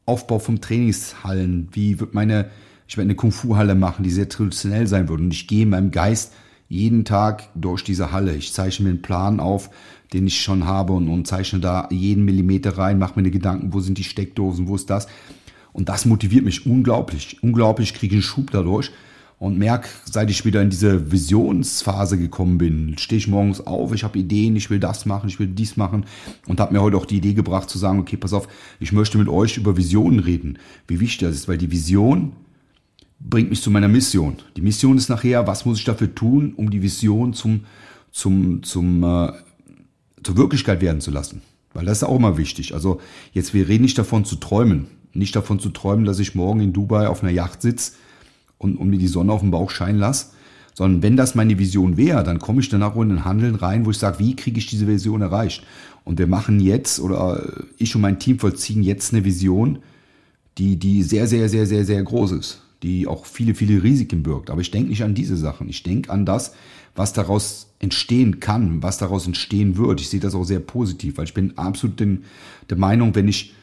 [0.05, 2.51] Aufbau vom Trainingshallen, wie wird meine
[2.89, 5.21] ich werde eine Kung-Fu-Halle machen, die sehr traditionell sein wird.
[5.21, 6.33] Und ich gehe in meinem Geist
[6.71, 8.35] jeden Tag durch diese Halle.
[8.35, 9.69] Ich zeichne mir einen Plan auf,
[10.15, 13.75] den ich schon habe und, und zeichne da jeden Millimeter rein, mache mir eine Gedanken,
[13.75, 15.07] wo sind die Steckdosen, wo ist das.
[15.75, 17.43] Und das motiviert mich unglaublich.
[17.43, 18.91] Unglaublich kriege ich einen Schub dadurch
[19.39, 24.03] und merke, seit ich wieder in diese Visionsphase gekommen bin, stehe ich morgens auf, ich
[24.03, 26.07] habe Ideen, ich will das machen, ich will dies machen
[26.47, 28.49] und habe mir heute auch die Idee gebracht zu sagen, okay, pass auf,
[28.81, 32.33] ich möchte mit euch über Visionen reden, wie wichtig das ist, weil die Vision
[33.21, 34.37] bringt mich zu meiner Mission.
[34.57, 37.65] Die Mission ist nachher, was muss ich dafür tun, um die Vision zum,
[38.11, 39.33] zum, zum, äh,
[40.23, 41.43] zur Wirklichkeit werden zu lassen.
[41.75, 42.75] Weil das ist auch immer wichtig.
[42.75, 43.01] Also
[43.33, 44.87] jetzt, wir reden nicht davon zu träumen.
[45.15, 47.93] Nicht davon zu träumen, dass ich morgen in Dubai auf einer Yacht sitze
[48.59, 50.27] und, und mir die Sonne auf dem Bauch scheinen lasse.
[50.75, 53.91] Sondern wenn das meine Vision wäre, dann komme ich danach in den Handeln rein, wo
[53.91, 55.65] ich sage, wie kriege ich diese Vision erreicht?
[56.05, 59.79] Und wir machen jetzt, oder ich und mein Team vollziehen jetzt eine Vision,
[60.57, 64.51] die, die sehr, sehr, sehr, sehr, sehr groß ist die auch viele, viele Risiken birgt.
[64.51, 65.69] Aber ich denke nicht an diese Sachen.
[65.69, 66.55] Ich denke an das,
[66.95, 70.01] was daraus entstehen kann, was daraus entstehen wird.
[70.01, 72.25] Ich sehe das auch sehr positiv, weil ich bin absolut den,
[72.71, 73.55] der Meinung, wenn ich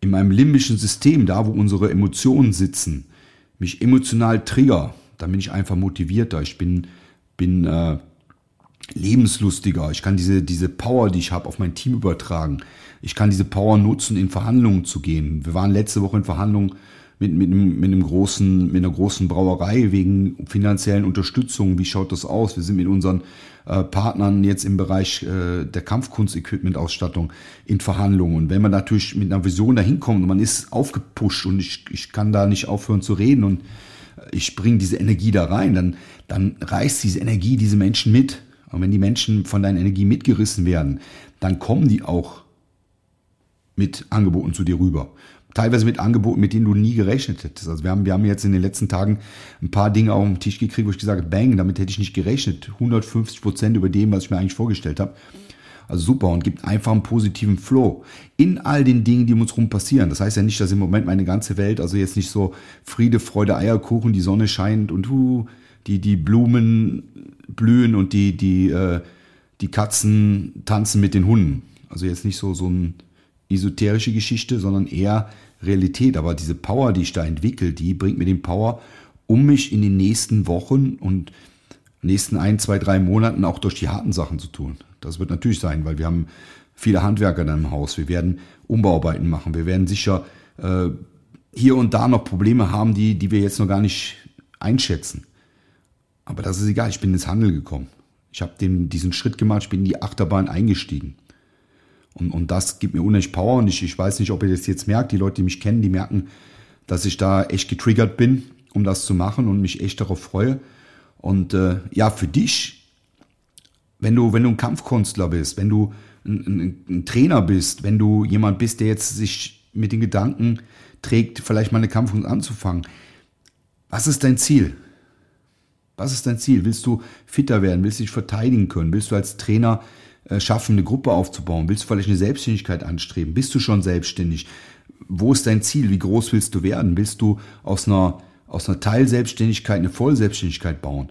[0.00, 3.06] in meinem limbischen System, da wo unsere Emotionen sitzen,
[3.60, 6.42] mich emotional trigger, dann bin ich einfach motivierter.
[6.42, 6.88] Ich bin,
[7.36, 7.98] bin äh,
[8.94, 9.90] lebenslustiger.
[9.92, 12.62] Ich kann diese, diese Power, die ich habe, auf mein Team übertragen.
[13.02, 15.44] Ich kann diese Power nutzen, in Verhandlungen zu gehen.
[15.46, 16.74] Wir waren letzte Woche in Verhandlungen
[17.20, 21.78] mit, mit, mit, einem großen, mit einer großen Brauerei wegen finanziellen Unterstützung.
[21.78, 22.56] Wie schaut das aus?
[22.56, 23.22] Wir sind mit unseren
[23.66, 27.30] äh, Partnern jetzt im Bereich äh, der Kampfkunst-Equipment-Ausstattung
[27.66, 28.36] in Verhandlungen.
[28.36, 31.84] Und wenn man natürlich mit einer Vision dahin kommt und man ist aufgepusht und ich,
[31.90, 33.60] ich kann da nicht aufhören zu reden und
[34.32, 38.42] ich bringe diese Energie da rein, dann, dann reißt diese Energie diese Menschen mit.
[38.72, 41.00] Und wenn die Menschen von deiner Energie mitgerissen werden,
[41.38, 42.42] dann kommen die auch
[43.76, 45.10] mit Angeboten zu dir rüber.
[45.54, 47.68] Teilweise mit Angeboten, mit denen du nie gerechnet hättest.
[47.68, 49.18] Also wir haben, wir haben jetzt in den letzten Tagen
[49.60, 51.98] ein paar Dinge auf den Tisch gekriegt, wo ich gesagt habe, bang, damit hätte ich
[51.98, 52.70] nicht gerechnet.
[52.74, 55.14] 150 Prozent über dem, was ich mir eigentlich vorgestellt habe.
[55.90, 58.04] Also super und gibt einfach einen positiven Flow
[58.36, 60.08] in all den Dingen, die um uns rum passieren.
[60.08, 63.18] Das heißt ja nicht, dass im Moment meine ganze Welt, also jetzt nicht so Friede,
[63.18, 65.46] Freude, Eierkuchen, die Sonne scheint und uh,
[65.88, 67.02] die, die Blumen
[67.48, 69.00] blühen und die, die, äh,
[69.60, 71.62] die Katzen tanzen mit den Hunden.
[71.88, 72.92] Also jetzt nicht so, so eine
[73.50, 75.28] esoterische Geschichte, sondern eher
[75.62, 76.16] Realität.
[76.16, 78.80] Aber diese Power, die ich da entwickle, die bringt mir den Power,
[79.26, 81.32] um mich in den nächsten Wochen und
[82.02, 84.76] nächsten ein, zwei, drei Monaten auch durch die harten Sachen zu tun.
[85.00, 86.26] Das wird natürlich sein, weil wir haben
[86.74, 87.98] viele Handwerker dann im Haus.
[87.98, 89.54] Wir werden Umbauarbeiten machen.
[89.54, 90.24] Wir werden sicher
[90.58, 90.88] äh,
[91.52, 94.16] hier und da noch Probleme haben, die, die wir jetzt noch gar nicht
[94.60, 95.24] einschätzen.
[96.24, 96.90] Aber das ist egal.
[96.90, 97.88] Ich bin ins Handel gekommen.
[98.32, 99.64] Ich habe diesen Schritt gemacht.
[99.64, 101.16] Ich bin in die Achterbahn eingestiegen.
[102.20, 103.58] Und, und das gibt mir unheimlich Power.
[103.58, 105.12] Und ich, ich weiß nicht, ob ihr das jetzt merkt.
[105.12, 106.28] Die Leute, die mich kennen, die merken,
[106.86, 110.60] dass ich da echt getriggert bin, um das zu machen und mich echt darauf freue.
[111.18, 112.88] Und äh, ja, für dich,
[113.98, 115.92] wenn du, wenn du ein Kampfkünstler bist, wenn du
[116.24, 120.60] ein, ein, ein Trainer bist, wenn du jemand bist, der jetzt sich mit den Gedanken
[121.02, 122.86] trägt, vielleicht mal eine Kampfkunst anzufangen,
[123.88, 124.76] was ist dein Ziel?
[125.96, 126.64] Was ist dein Ziel?
[126.64, 127.84] Willst du fitter werden?
[127.84, 128.92] Willst du dich verteidigen können?
[128.92, 129.82] Willst du als Trainer
[130.38, 131.68] schaffen, eine Gruppe aufzubauen?
[131.68, 133.34] Willst du vielleicht eine Selbstständigkeit anstreben?
[133.34, 134.46] Bist du schon selbstständig?
[135.08, 135.90] Wo ist dein Ziel?
[135.90, 136.96] Wie groß willst du werden?
[136.96, 141.10] Willst du aus einer, aus einer Teilselbstständigkeit eine Vollselbstständigkeit bauen?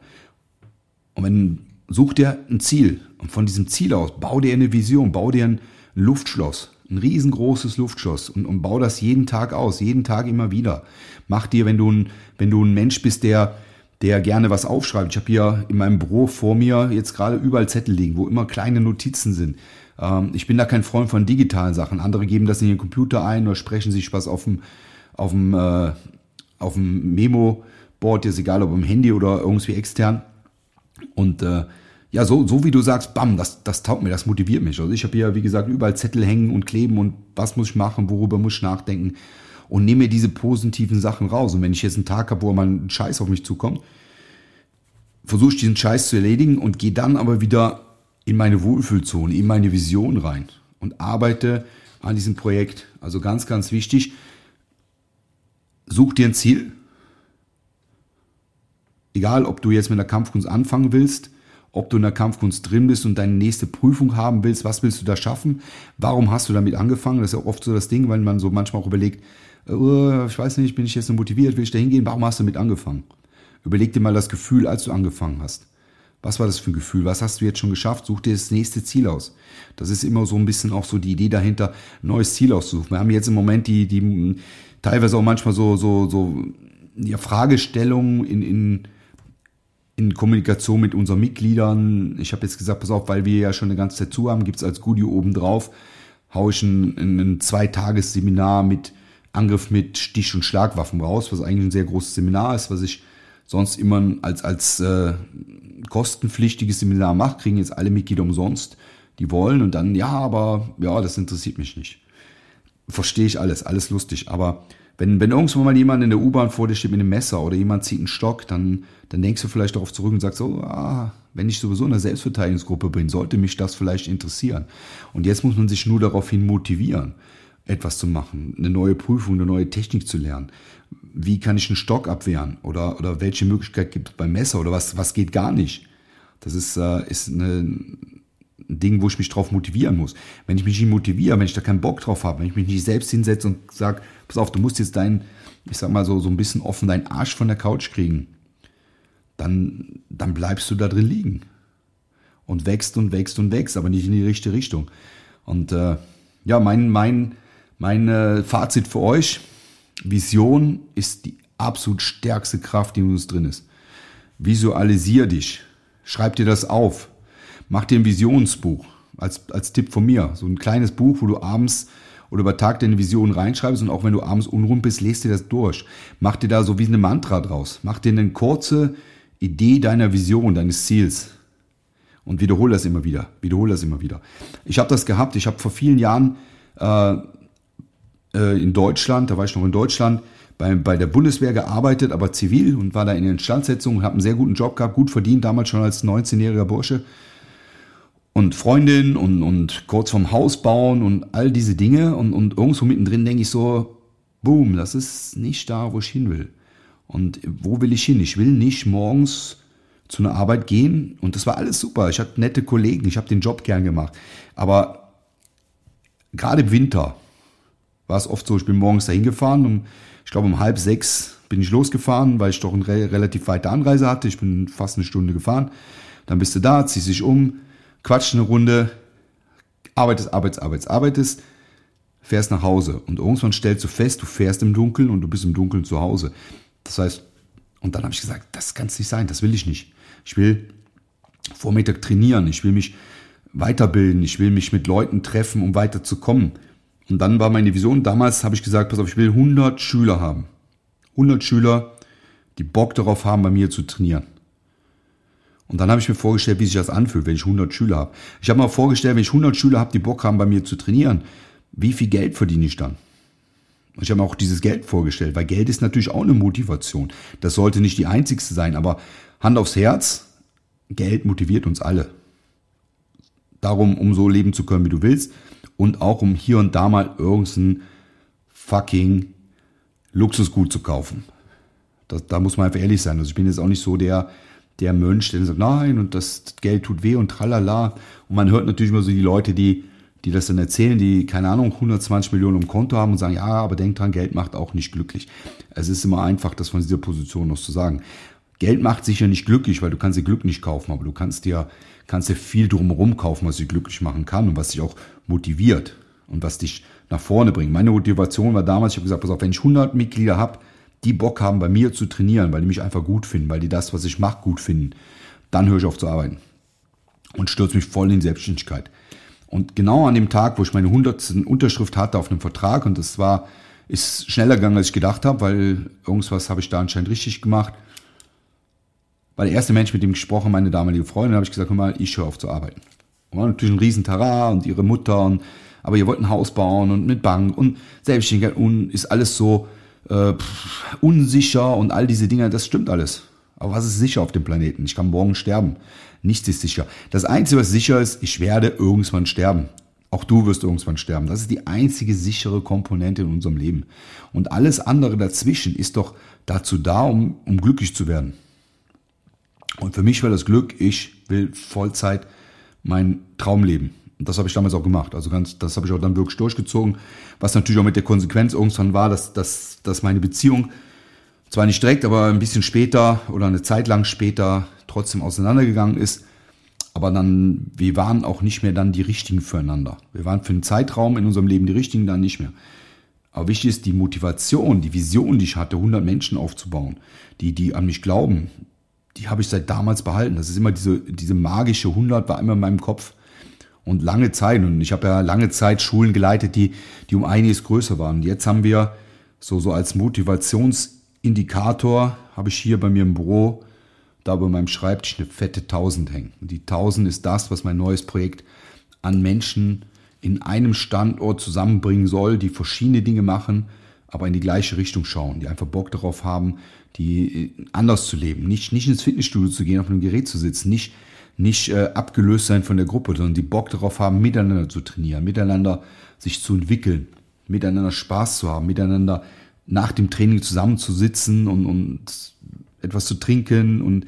[1.15, 3.01] Und wenn, such dir ein Ziel.
[3.17, 5.59] Und von diesem Ziel aus, bau dir eine Vision, bau dir ein
[5.95, 10.83] Luftschloss, ein riesengroßes Luftschloss und, und bau das jeden Tag aus, jeden Tag immer wieder.
[11.27, 13.57] Mach dir, wenn du ein, wenn du ein Mensch bist, der,
[14.01, 15.11] der gerne was aufschreibt.
[15.11, 18.45] Ich habe hier in meinem Büro vor mir jetzt gerade überall Zettel liegen, wo immer
[18.45, 19.57] kleine Notizen sind.
[19.99, 21.99] Ähm, ich bin da kein Freund von digitalen Sachen.
[21.99, 24.61] Andere geben das in den Computer ein oder sprechen sich was auf dem,
[25.13, 25.91] auf dem, äh,
[26.59, 30.21] auf dem Memo-Board, ist egal ob im Handy oder irgendwie extern.
[31.15, 31.65] Und äh,
[32.11, 34.79] ja, so, so wie du sagst, bam, das, das taugt mir, das motiviert mich.
[34.79, 37.75] Also ich habe hier, wie gesagt, überall Zettel hängen und kleben und was muss ich
[37.75, 39.15] machen, worüber muss ich nachdenken
[39.69, 41.53] und nehme mir diese positiven Sachen raus.
[41.53, 43.79] Und wenn ich jetzt einen Tag habe, wo mal ein Scheiß auf mich zukommt,
[45.23, 47.85] versuche ich diesen Scheiß zu erledigen und gehe dann aber wieder
[48.25, 51.65] in meine Wohlfühlzone, in meine Vision rein und arbeite
[52.01, 52.87] an diesem Projekt.
[52.99, 54.13] Also ganz, ganz wichtig,
[55.85, 56.71] such dir ein Ziel.
[59.13, 61.29] Egal, ob du jetzt mit der Kampfkunst anfangen willst,
[61.71, 65.01] ob du in der Kampfkunst drin bist und deine nächste Prüfung haben willst, was willst
[65.01, 65.61] du da schaffen?
[65.97, 67.21] Warum hast du damit angefangen?
[67.21, 69.23] Das ist ja oft so das Ding, weil man so manchmal auch überlegt,
[69.69, 72.05] uh, ich weiß nicht, bin ich jetzt so motiviert, will ich da hingehen?
[72.05, 73.03] Warum hast du damit angefangen?
[73.65, 75.67] Überleg dir mal das Gefühl, als du angefangen hast.
[76.21, 77.05] Was war das für ein Gefühl?
[77.05, 78.05] Was hast du jetzt schon geschafft?
[78.05, 79.35] Such dir das nächste Ziel aus.
[79.77, 81.69] Das ist immer so ein bisschen auch so die Idee dahinter,
[82.03, 82.91] ein neues Ziel auszusuchen.
[82.91, 84.35] Wir haben jetzt im Moment die, die
[84.81, 86.43] teilweise auch manchmal so, so, so
[86.95, 88.87] ja, Fragestellungen in, in,
[89.95, 92.17] in Kommunikation mit unseren Mitgliedern.
[92.19, 94.43] Ich habe jetzt gesagt, pass auf, weil wir ja schon eine ganze Zeit zu haben,
[94.43, 95.71] gibt's als Goodie oben drauf,
[96.33, 98.93] hau ich ein, ein, ein Zweitagesseminar mit
[99.33, 103.03] Angriff mit Stich- und Schlagwaffen raus, was eigentlich ein sehr großes Seminar ist, was ich
[103.45, 105.13] sonst immer als, als äh,
[105.89, 108.77] kostenpflichtiges Seminar mache, kriegen jetzt alle Mitglieder umsonst,
[109.19, 111.99] die wollen und dann, ja, aber ja, das interessiert mich nicht.
[112.87, 114.65] Verstehe ich alles, alles lustig, aber
[114.97, 117.55] wenn, wenn irgendwann mal jemand in der U-Bahn vor dir steht mit einem Messer oder
[117.55, 121.13] jemand zieht einen Stock, dann, dann denkst du vielleicht darauf zurück und sagst so, ah,
[121.33, 124.65] wenn ich sowieso in einer Selbstverteidigungsgruppe bin, sollte mich das vielleicht interessieren.
[125.13, 127.13] Und jetzt muss man sich nur daraufhin motivieren
[127.69, 130.51] etwas zu machen, eine neue Prüfung, eine neue Technik zu lernen.
[131.13, 132.57] Wie kann ich einen Stock abwehren?
[132.63, 134.59] Oder, oder welche Möglichkeit gibt es beim Messer?
[134.59, 135.87] Oder was, was geht gar nicht?
[136.39, 138.21] Das ist, äh, ist eine, ein
[138.67, 140.15] Ding, wo ich mich drauf motivieren muss.
[140.47, 142.67] Wenn ich mich nicht motiviere, wenn ich da keinen Bock drauf habe, wenn ich mich
[142.67, 145.23] nicht selbst hinsetze und sage, pass auf, du musst jetzt dein,
[145.69, 148.27] ich sag mal so, so ein bisschen offen deinen Arsch von der Couch kriegen,
[149.37, 151.41] dann, dann bleibst du da drin liegen.
[152.45, 154.89] Und wächst und wächst und wächst, aber nicht in die richtige Richtung.
[155.45, 155.97] Und äh,
[156.45, 157.35] ja, mein, mein,
[157.79, 159.39] mein äh, Fazit für euch,
[160.03, 163.65] Vision ist die absolut stärkste Kraft, die in uns drin ist.
[164.37, 165.61] Visualisier dich.
[166.03, 167.09] Schreib dir das auf.
[167.67, 168.85] mach dir ein Visionsbuch
[169.17, 170.31] als, als Tipp von mir.
[170.35, 171.87] So ein kleines Buch, wo du abends
[172.29, 175.31] oder über Tag deine Vision reinschreibst und auch wenn du abends unrund bist, lest dir
[175.31, 175.85] das durch.
[176.19, 177.79] Mach dir da so wie eine Mantra draus.
[177.83, 178.95] Mach dir eine kurze
[179.39, 181.31] Idee deiner Vision, deines Ziels.
[182.23, 183.29] Und wiederhole das immer wieder.
[183.41, 184.21] Wiederhole das immer wieder.
[184.65, 185.35] Ich habe das gehabt.
[185.35, 186.37] Ich habe vor vielen Jahren
[186.75, 187.15] äh,
[188.33, 190.21] äh, in Deutschland, da war ich noch in Deutschland,
[190.57, 194.13] bei, bei der Bundeswehr gearbeitet, aber zivil und war da in der Instandsetzung und habe
[194.13, 197.03] einen sehr guten Job gehabt, gut verdient, damals schon als 19-jähriger Bursche
[198.33, 202.15] und Freundin und, und kurz vorm Haus bauen und all diese Dinge.
[202.15, 203.97] Und, und irgendwo mittendrin denke ich so,
[204.41, 206.49] boom, das ist nicht da, wo ich hin will.
[207.07, 208.19] Und wo will ich hin?
[208.21, 209.57] Ich will nicht morgens
[210.07, 211.17] zu einer Arbeit gehen.
[211.21, 212.09] Und das war alles super.
[212.09, 214.13] Ich hatte nette Kollegen, ich habe den Job gern gemacht.
[214.55, 215.11] Aber
[216.33, 217.15] gerade im Winter
[218.09, 219.85] war es oft so, ich bin morgens dahin gefahren, um,
[220.25, 224.07] ich glaube um halb sechs bin ich losgefahren, weil ich doch eine relativ weite Anreise
[224.07, 224.27] hatte.
[224.27, 225.71] Ich bin fast eine Stunde gefahren.
[226.27, 227.59] Dann bist du da, ziehst dich um,
[228.03, 228.91] quatscht eine Runde,
[229.95, 231.43] arbeitest, arbeitest, arbeitest, arbeitest,
[232.21, 235.43] fährst nach Hause und irgendwann stellst du fest, du fährst im Dunkeln und du bist
[235.43, 236.31] im Dunkeln zu Hause.
[236.83, 237.23] Das heißt,
[237.81, 239.93] und dann habe ich gesagt, das kann es nicht sein, das will ich nicht.
[240.25, 240.69] Ich will
[241.55, 242.95] Vormittag trainieren, ich will mich
[243.53, 246.51] weiterbilden, ich will mich mit Leuten treffen, um weiterzukommen.
[247.09, 250.19] Und dann war meine Vision, damals habe ich gesagt, pass auf, ich will 100 Schüler
[250.19, 250.45] haben.
[251.11, 251.93] 100 Schüler,
[252.57, 254.23] die Bock darauf haben, bei mir zu trainieren.
[255.67, 258.11] Und dann habe ich mir vorgestellt, wie sich das anfühlt, wenn ich 100 Schüler habe.
[258.41, 260.75] Ich habe mir vorgestellt, wenn ich 100 Schüler habe, die Bock haben, bei mir zu
[260.75, 261.21] trainieren,
[261.71, 262.95] wie viel Geld verdiene ich dann?
[263.95, 267.11] Und ich habe mir auch dieses Geld vorgestellt, weil Geld ist natürlich auch eine Motivation.
[267.41, 268.99] Das sollte nicht die einzigste sein, aber
[269.39, 270.27] Hand aufs Herz,
[270.89, 272.09] Geld motiviert uns alle.
[273.61, 275.33] Darum, um so leben zu können, wie du willst.
[275.79, 277.83] Und auch um hier und da mal irgendein
[278.49, 279.27] fucking
[280.11, 281.23] Luxusgut zu kaufen.
[282.09, 283.17] Das, da muss man einfach ehrlich sein.
[283.17, 284.29] Also ich bin jetzt auch nicht so der,
[284.81, 287.95] der Mönch, der sagt, nein, und das Geld tut weh und tralala.
[288.27, 289.85] Und man hört natürlich immer so die Leute, die,
[290.25, 293.45] die das dann erzählen, die, keine Ahnung, 120 Millionen im Konto haben und sagen, ja,
[293.45, 295.29] aber denk dran, Geld macht auch nicht glücklich.
[295.69, 298.01] Es ist immer einfach, das von dieser Position noch zu sagen.
[298.59, 301.45] Geld macht sicher nicht glücklich, weil du kannst dir Glück nicht kaufen, aber du kannst
[301.45, 301.69] dir,
[302.07, 304.95] kannst dir viel drumherum kaufen, was dich glücklich machen kann und was dich auch
[305.27, 305.95] motiviert
[306.27, 307.71] und was dich nach vorne bringt.
[307.71, 310.59] Meine Motivation war damals, ich habe gesagt, pass auf, wenn ich 100 Mitglieder habe,
[311.05, 313.69] die Bock haben, bei mir zu trainieren, weil die mich einfach gut finden, weil die
[313.69, 314.91] das, was ich mache, gut finden,
[315.49, 316.37] dann höre ich auf zu arbeiten
[317.37, 318.91] und stürze mich voll in Selbstständigkeit.
[319.47, 321.45] Und genau an dem Tag, wo ich meine 100.
[321.45, 323.47] Unterschrift hatte auf einem Vertrag, und das war,
[323.87, 327.73] ist schneller gegangen, als ich gedacht habe, weil irgendwas habe ich da anscheinend richtig gemacht,
[329.39, 331.77] war der erste Mensch, mit dem ich gesprochen meine damalige Freundin, habe ich gesagt, guck
[331.77, 332.81] mal, ich höre auf zu arbeiten.
[333.29, 335.41] Und natürlich ein riesen Tara und ihre Mutter und,
[335.81, 339.69] aber ihr wollt ein Haus bauen und mit Bank und Selbstständigkeit und ist alles so,
[340.09, 343.21] äh, pff, unsicher und all diese Dinge, das stimmt alles.
[343.55, 344.83] Aber was ist sicher auf dem Planeten?
[344.83, 345.77] Ich kann morgen sterben.
[346.21, 346.85] Nichts ist sicher.
[347.09, 349.69] Das Einzige, was sicher ist, ich werde irgendwann sterben.
[350.11, 351.27] Auch du wirst irgendwann sterben.
[351.27, 353.85] Das ist die einzige sichere Komponente in unserem Leben.
[354.33, 356.13] Und alles andere dazwischen ist doch
[356.45, 358.33] dazu da, um, um glücklich zu werden.
[359.79, 362.27] Und für mich war das Glück, ich will Vollzeit
[362.83, 363.91] mein Traum leben.
[364.17, 365.15] Und das habe ich damals auch gemacht.
[365.15, 366.97] Also ganz, das habe ich auch dann wirklich durchgezogen.
[367.39, 370.71] Was natürlich auch mit der Konsequenz irgendwann war, dass, dass, dass meine Beziehung
[371.49, 376.25] zwar nicht direkt, aber ein bisschen später oder eine Zeit lang später trotzdem auseinandergegangen ist.
[376.93, 379.97] Aber dann, wir waren auch nicht mehr dann die Richtigen füreinander.
[380.11, 382.51] Wir waren für einen Zeitraum in unserem Leben die Richtigen, dann nicht mehr.
[383.31, 386.97] Aber wichtig ist die Motivation, die Vision, die ich hatte, 100 Menschen aufzubauen,
[387.39, 388.49] die, die an mich glauben,
[389.19, 390.37] die habe ich seit damals behalten.
[390.37, 393.13] Das ist immer diese, diese magische 100 war immer in meinem Kopf
[393.83, 394.63] und lange Zeit.
[394.63, 396.73] Und ich habe ja lange Zeit Schulen geleitet, die,
[397.09, 398.17] die um einiges größer waren.
[398.17, 398.93] Und jetzt haben wir
[399.39, 403.63] so, so als Motivationsindikator, habe ich hier bei mir im Büro,
[404.23, 406.33] da bei meinem Schreibtisch eine fette 1000 hängen.
[406.39, 408.43] Und die 1000 ist das, was mein neues Projekt
[409.01, 409.85] an Menschen
[410.21, 413.67] in einem Standort zusammenbringen soll, die verschiedene Dinge machen,
[414.11, 416.57] aber in die gleiche Richtung schauen, die einfach Bock darauf haben,
[416.95, 420.69] die anders zu leben, nicht, nicht ins Fitnessstudio zu gehen, auf einem Gerät zu sitzen,
[420.69, 420.91] nicht
[421.39, 425.23] nicht äh, abgelöst sein von der Gruppe, sondern die Bock darauf haben, miteinander zu trainieren,
[425.23, 425.81] miteinander
[426.17, 427.07] sich zu entwickeln,
[427.47, 429.23] miteinander Spaß zu haben, miteinander
[429.65, 432.33] nach dem Training zusammenzusitzen und, und
[432.81, 434.05] etwas zu trinken und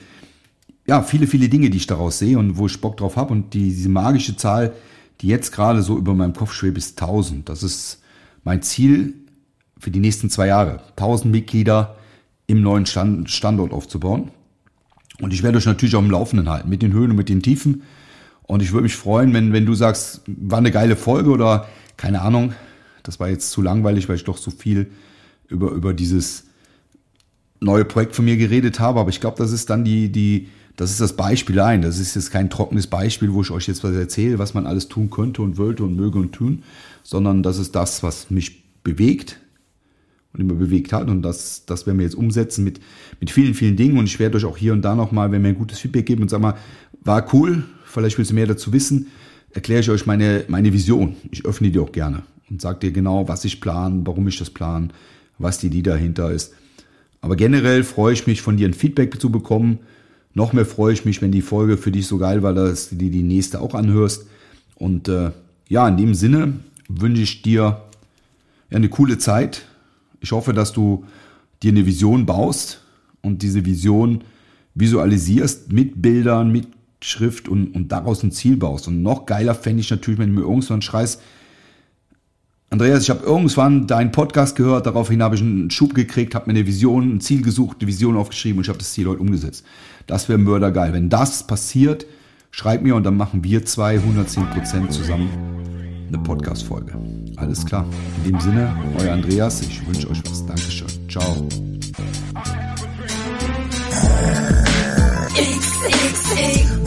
[0.88, 3.32] ja, viele, viele Dinge, die ich daraus sehe und wo ich Bock drauf habe.
[3.32, 4.74] Und die, diese magische Zahl,
[5.22, 7.48] die jetzt gerade so über meinem Kopf schwebt, ist 1000.
[7.48, 8.02] Das ist
[8.44, 9.14] mein Ziel
[9.82, 10.80] für die nächsten zwei Jahre.
[10.92, 11.96] 1000 Mitglieder
[12.46, 14.30] im neuen Stand, Standort aufzubauen.
[15.20, 17.42] Und ich werde euch natürlich auch im Laufenden halten, mit den Höhen und mit den
[17.42, 17.82] Tiefen.
[18.44, 21.68] Und ich würde mich freuen, wenn, wenn du sagst, war eine geile Folge oder
[21.98, 22.54] keine Ahnung,
[23.02, 24.92] das war jetzt zu langweilig, weil ich doch so viel
[25.48, 26.46] über, über dieses
[27.60, 29.00] neue Projekt von mir geredet habe.
[29.00, 31.82] Aber ich glaube, das ist dann die, die, das ist das Beispiel ein.
[31.82, 34.88] Das ist jetzt kein trockenes Beispiel, wo ich euch jetzt was erzähle, was man alles
[34.90, 36.62] tun könnte und wollte und möge und tun,
[37.02, 39.40] sondern das ist das, was mich bewegt
[40.34, 41.10] und immer bewegt hat.
[41.10, 42.80] Und das, das werden wir jetzt umsetzen mit,
[43.20, 43.98] mit vielen, vielen Dingen.
[43.98, 46.24] Und ich werde euch auch hier und da nochmal, wenn wir ein gutes Feedback geben
[46.24, 46.58] und sagen mal,
[47.04, 49.08] war cool, vielleicht willst du mehr dazu wissen,
[49.52, 51.16] erkläre ich euch meine, meine Vision.
[51.32, 54.50] Ich öffne die auch gerne und sage dir genau, was ich plane, warum ich das
[54.50, 54.90] plane,
[55.38, 56.54] was die Idee dahinter ist.
[57.22, 59.80] Aber generell freue ich mich, von dir ein Feedback zu bekommen.
[60.34, 62.96] Noch mehr freue ich mich, wenn die Folge für dich so geil war, dass du
[62.96, 64.26] dir die nächste auch anhörst.
[64.76, 65.32] Und äh,
[65.70, 66.54] ja, in dem Sinne
[66.88, 67.82] wünsche ich dir
[68.72, 69.66] eine coole Zeit.
[70.22, 71.04] Ich hoffe, dass du
[71.62, 72.82] dir eine Vision baust
[73.22, 74.24] und diese Vision
[74.76, 76.68] visualisierst mit Bildern, mit
[77.02, 78.88] Schrift und, und daraus ein Ziel baust.
[78.88, 81.22] Und noch geiler fände ich natürlich, wenn du mir irgendwann schreist,
[82.70, 86.58] Andreas, ich habe irgendwann deinen Podcast gehört, daraufhin habe ich einen Schub gekriegt, habe mir
[86.58, 89.66] eine Vision, ein Ziel gesucht, eine Vision aufgeschrieben und ich habe das Ziel heute umgesetzt.
[90.08, 90.94] Das wäre mördergeil.
[90.94, 92.06] Wenn das passiert,
[92.52, 95.30] schreib mir und dann machen wir 210 Prozent zusammen
[96.08, 96.94] eine Podcast-Folge.
[97.38, 97.86] Alles klar.
[98.18, 100.46] In dem Sinne, euer Andreas, ich wünsche euch was.
[100.46, 100.88] Dankeschön.
[101.10, 101.48] Ciao.
[105.34, 106.82] XXX,